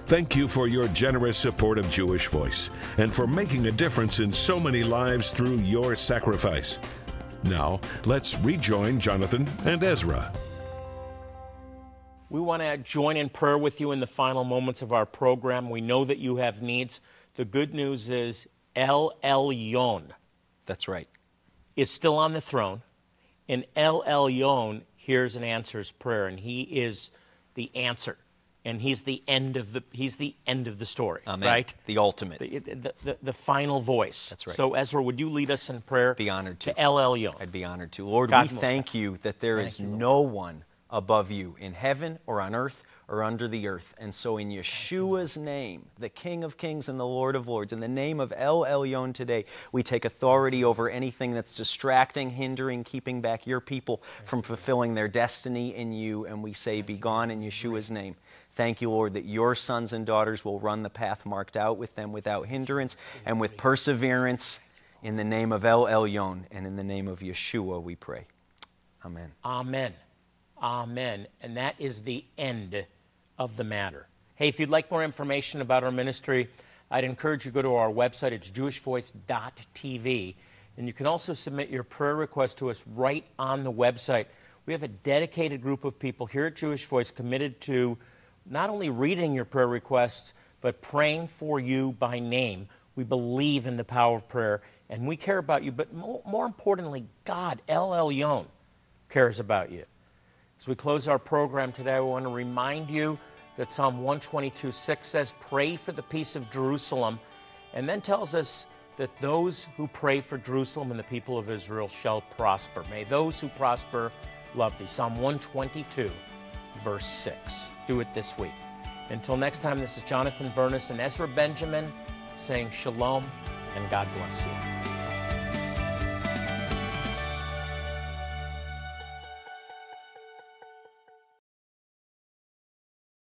Thank 0.09 0.35
you 0.35 0.47
for 0.47 0.67
your 0.67 0.87
generous 0.87 1.37
support 1.37 1.77
of 1.77 1.87
Jewish 1.87 2.29
Voice 2.29 2.71
and 2.97 3.13
for 3.13 3.27
making 3.27 3.67
a 3.67 3.71
difference 3.71 4.19
in 4.19 4.33
so 4.33 4.59
many 4.59 4.83
lives 4.83 5.29
through 5.29 5.57
your 5.57 5.95
sacrifice. 5.95 6.79
Now, 7.43 7.79
let's 8.05 8.35
rejoin 8.39 8.99
Jonathan 8.99 9.47
and 9.65 9.83
Ezra. 9.83 10.33
We 12.31 12.39
want 12.39 12.63
to 12.63 12.77
join 12.79 13.17
in 13.17 13.29
prayer 13.29 13.59
with 13.59 13.79
you 13.79 13.91
in 13.91 13.99
the 13.99 14.07
final 14.07 14.43
moments 14.43 14.81
of 14.81 14.93
our 14.93 15.05
program. 15.05 15.69
We 15.69 15.79
know 15.79 16.03
that 16.05 16.17
you 16.17 16.37
have 16.37 16.63
needs. 16.63 17.01
The 17.35 17.45
good 17.45 17.75
news 17.75 18.09
is 18.09 18.47
El 18.75 19.13
Elyon 19.23 20.05
That's 20.65 20.87
right. 20.87 21.07
is 21.75 21.91
still 21.91 22.17
on 22.17 22.33
the 22.33 22.41
throne, 22.41 22.81
and 23.47 23.63
El 23.75 24.01
Elyon 24.05 24.81
hears 24.95 25.35
and 25.35 25.45
answers 25.45 25.91
prayer, 25.91 26.25
and 26.25 26.39
he 26.39 26.63
is 26.63 27.11
the 27.53 27.69
answer. 27.75 28.17
And 28.65 28.81
he's 28.81 29.03
the 29.03 29.23
end 29.27 29.55
of 29.55 29.71
the 29.71 29.83
he's 29.91 30.17
the 30.17 30.35
end 30.45 30.67
of 30.67 30.79
the 30.79 30.85
story, 30.85 31.21
Amen. 31.25 31.47
right? 31.47 31.73
The 31.85 31.97
ultimate. 31.97 32.39
The, 32.39 32.59
the, 32.59 32.93
the, 33.03 33.17
the 33.23 33.33
final 33.33 33.79
voice. 33.79 34.29
That's 34.29 34.45
right. 34.45 34.55
So 34.55 34.73
Ezra, 34.73 35.01
would 35.01 35.19
you 35.19 35.29
lead 35.29 35.49
us 35.49 35.69
in 35.69 35.81
prayer? 35.81 36.13
Be 36.13 36.29
honored 36.29 36.59
to. 36.61 36.73
To 36.73 36.79
El 36.79 36.95
Elyon. 36.95 37.33
I'd 37.39 37.53
be 37.53 37.63
honored 37.63 37.93
to. 37.93 38.05
Lord, 38.05 38.31
God 38.31 38.51
we 38.51 38.57
thank 38.57 38.93
you 38.93 39.17
that 39.17 39.39
there 39.39 39.59
is 39.59 39.79
no 39.79 40.21
one 40.21 40.65
above 40.89 41.31
you 41.31 41.55
in 41.59 41.73
heaven 41.73 42.19
or 42.25 42.41
on 42.41 42.55
earth 42.55 42.83
or 43.07 43.23
under 43.23 43.47
the 43.47 43.67
earth. 43.67 43.95
And 43.97 44.13
so, 44.13 44.37
in 44.37 44.49
Yeshua's 44.49 45.37
name, 45.37 45.85
the 45.97 46.09
King 46.09 46.43
of 46.43 46.57
Kings 46.57 46.89
and 46.89 46.99
the 46.99 47.05
Lord 47.05 47.35
of 47.35 47.47
Lords, 47.47 47.73
in 47.73 47.79
the 47.79 47.87
name 47.87 48.19
of 48.19 48.33
El 48.35 48.61
Elyon 48.61 49.13
today, 49.13 49.45
we 49.71 49.83
take 49.83 50.05
authority 50.05 50.63
over 50.63 50.89
anything 50.89 51.33
that's 51.33 51.55
distracting, 51.55 52.29
hindering, 52.29 52.83
keeping 52.83 53.21
back 53.21 53.47
your 53.47 53.59
people 53.59 54.01
from 54.25 54.41
fulfilling 54.41 54.93
their 54.93 55.07
destiny 55.07 55.75
in 55.75 55.91
you. 55.91 56.25
And 56.25 56.43
we 56.43 56.53
say, 56.53 56.81
Be 56.81 56.97
gone 56.97 57.31
in 57.31 57.41
Yeshua's 57.41 57.89
name. 57.91 58.15
Thank 58.59 58.81
you, 58.81 58.89
Lord, 58.89 59.13
that 59.13 59.23
your 59.23 59.55
sons 59.55 59.93
and 59.93 60.05
daughters 60.05 60.43
will 60.43 60.59
run 60.59 60.83
the 60.83 60.89
path 60.89 61.25
marked 61.25 61.55
out 61.55 61.77
with 61.77 61.95
them 61.95 62.11
without 62.11 62.45
hindrance 62.45 62.97
and 63.25 63.39
with 63.39 63.55
perseverance. 63.55 64.59
In 65.01 65.15
the 65.15 65.23
name 65.23 65.53
of 65.53 65.63
El 65.63 65.85
Elyon 65.85 66.43
and 66.51 66.67
in 66.67 66.75
the 66.75 66.83
name 66.83 67.07
of 67.07 67.19
Yeshua, 67.19 67.81
we 67.81 67.95
pray. 67.95 68.25
Amen. 69.05 69.31
Amen. 69.45 69.93
Amen. 70.61 71.27
And 71.39 71.55
that 71.55 71.75
is 71.79 72.03
the 72.03 72.25
end 72.37 72.85
of 73.37 73.55
the 73.55 73.63
matter. 73.63 74.07
Hey, 74.35 74.49
if 74.49 74.59
you'd 74.59 74.69
like 74.69 74.91
more 74.91 75.05
information 75.05 75.61
about 75.61 75.85
our 75.85 75.91
ministry, 75.91 76.49
I'd 76.91 77.05
encourage 77.05 77.45
you 77.45 77.51
to 77.51 77.55
go 77.55 77.61
to 77.61 77.75
our 77.75 77.89
website. 77.89 78.33
It's 78.33 78.51
jewishvoice.tv. 78.51 80.35
And 80.75 80.85
you 80.85 80.91
can 80.91 81.05
also 81.05 81.31
submit 81.31 81.69
your 81.69 81.83
prayer 81.83 82.17
request 82.17 82.57
to 82.57 82.69
us 82.69 82.83
right 82.93 83.23
on 83.39 83.63
the 83.63 83.71
website. 83.71 84.25
We 84.65 84.73
have 84.73 84.83
a 84.83 84.89
dedicated 84.89 85.61
group 85.61 85.85
of 85.85 85.97
people 85.97 86.25
here 86.25 86.47
at 86.47 86.57
Jewish 86.57 86.85
Voice 86.87 87.09
committed 87.09 87.61
to 87.61 87.97
not 88.49 88.69
only 88.69 88.89
reading 88.89 89.33
your 89.33 89.45
prayer 89.45 89.67
requests, 89.67 90.33
but 90.61 90.81
praying 90.81 91.27
for 91.27 91.59
you 91.59 91.93
by 91.93 92.19
name. 92.19 92.67
We 92.95 93.03
believe 93.03 93.67
in 93.67 93.77
the 93.77 93.83
power 93.83 94.15
of 94.15 94.27
prayer 94.27 94.61
and 94.89 95.05
we 95.05 95.15
care 95.15 95.37
about 95.37 95.63
you, 95.63 95.71
but 95.71 95.93
more, 95.93 96.21
more 96.25 96.45
importantly, 96.45 97.05
God, 97.23 97.61
El 97.67 97.91
Elyon, 97.91 98.47
cares 99.07 99.39
about 99.39 99.71
you. 99.71 99.85
As 100.59 100.67
we 100.67 100.75
close 100.75 101.07
our 101.07 101.19
program 101.19 101.71
today, 101.71 101.93
I 101.93 101.99
want 101.99 102.25
to 102.25 102.31
remind 102.31 102.89
you 102.89 103.17
that 103.55 103.71
Psalm 103.71 103.97
122 103.97 104.71
6 104.71 105.07
says, 105.07 105.33
Pray 105.39 105.75
for 105.75 105.91
the 105.91 106.01
peace 106.01 106.35
of 106.35 106.49
Jerusalem, 106.49 107.19
and 107.73 107.87
then 107.87 108.01
tells 108.01 108.33
us 108.33 108.65
that 108.97 109.15
those 109.21 109.67
who 109.77 109.87
pray 109.87 110.21
for 110.21 110.37
Jerusalem 110.37 110.91
and 110.91 110.99
the 110.99 111.03
people 111.03 111.37
of 111.37 111.49
Israel 111.49 111.87
shall 111.87 112.21
prosper. 112.21 112.83
May 112.89 113.03
those 113.03 113.39
who 113.39 113.47
prosper 113.49 114.11
love 114.55 114.77
thee. 114.79 114.87
Psalm 114.87 115.13
122, 115.13 116.09
verse 116.83 117.05
6. 117.05 117.71
Do 117.87 117.99
it 117.99 118.13
this 118.13 118.37
week. 118.37 118.53
Until 119.09 119.37
next 119.37 119.61
time, 119.61 119.79
this 119.79 119.97
is 119.97 120.03
Jonathan 120.03 120.51
Bernis 120.55 120.89
and 120.91 121.01
Ezra 121.01 121.27
Benjamin 121.27 121.91
saying 122.35 122.69
shalom 122.69 123.25
and 123.75 123.89
God 123.89 124.07
bless 124.15 124.45
you. 124.45 124.98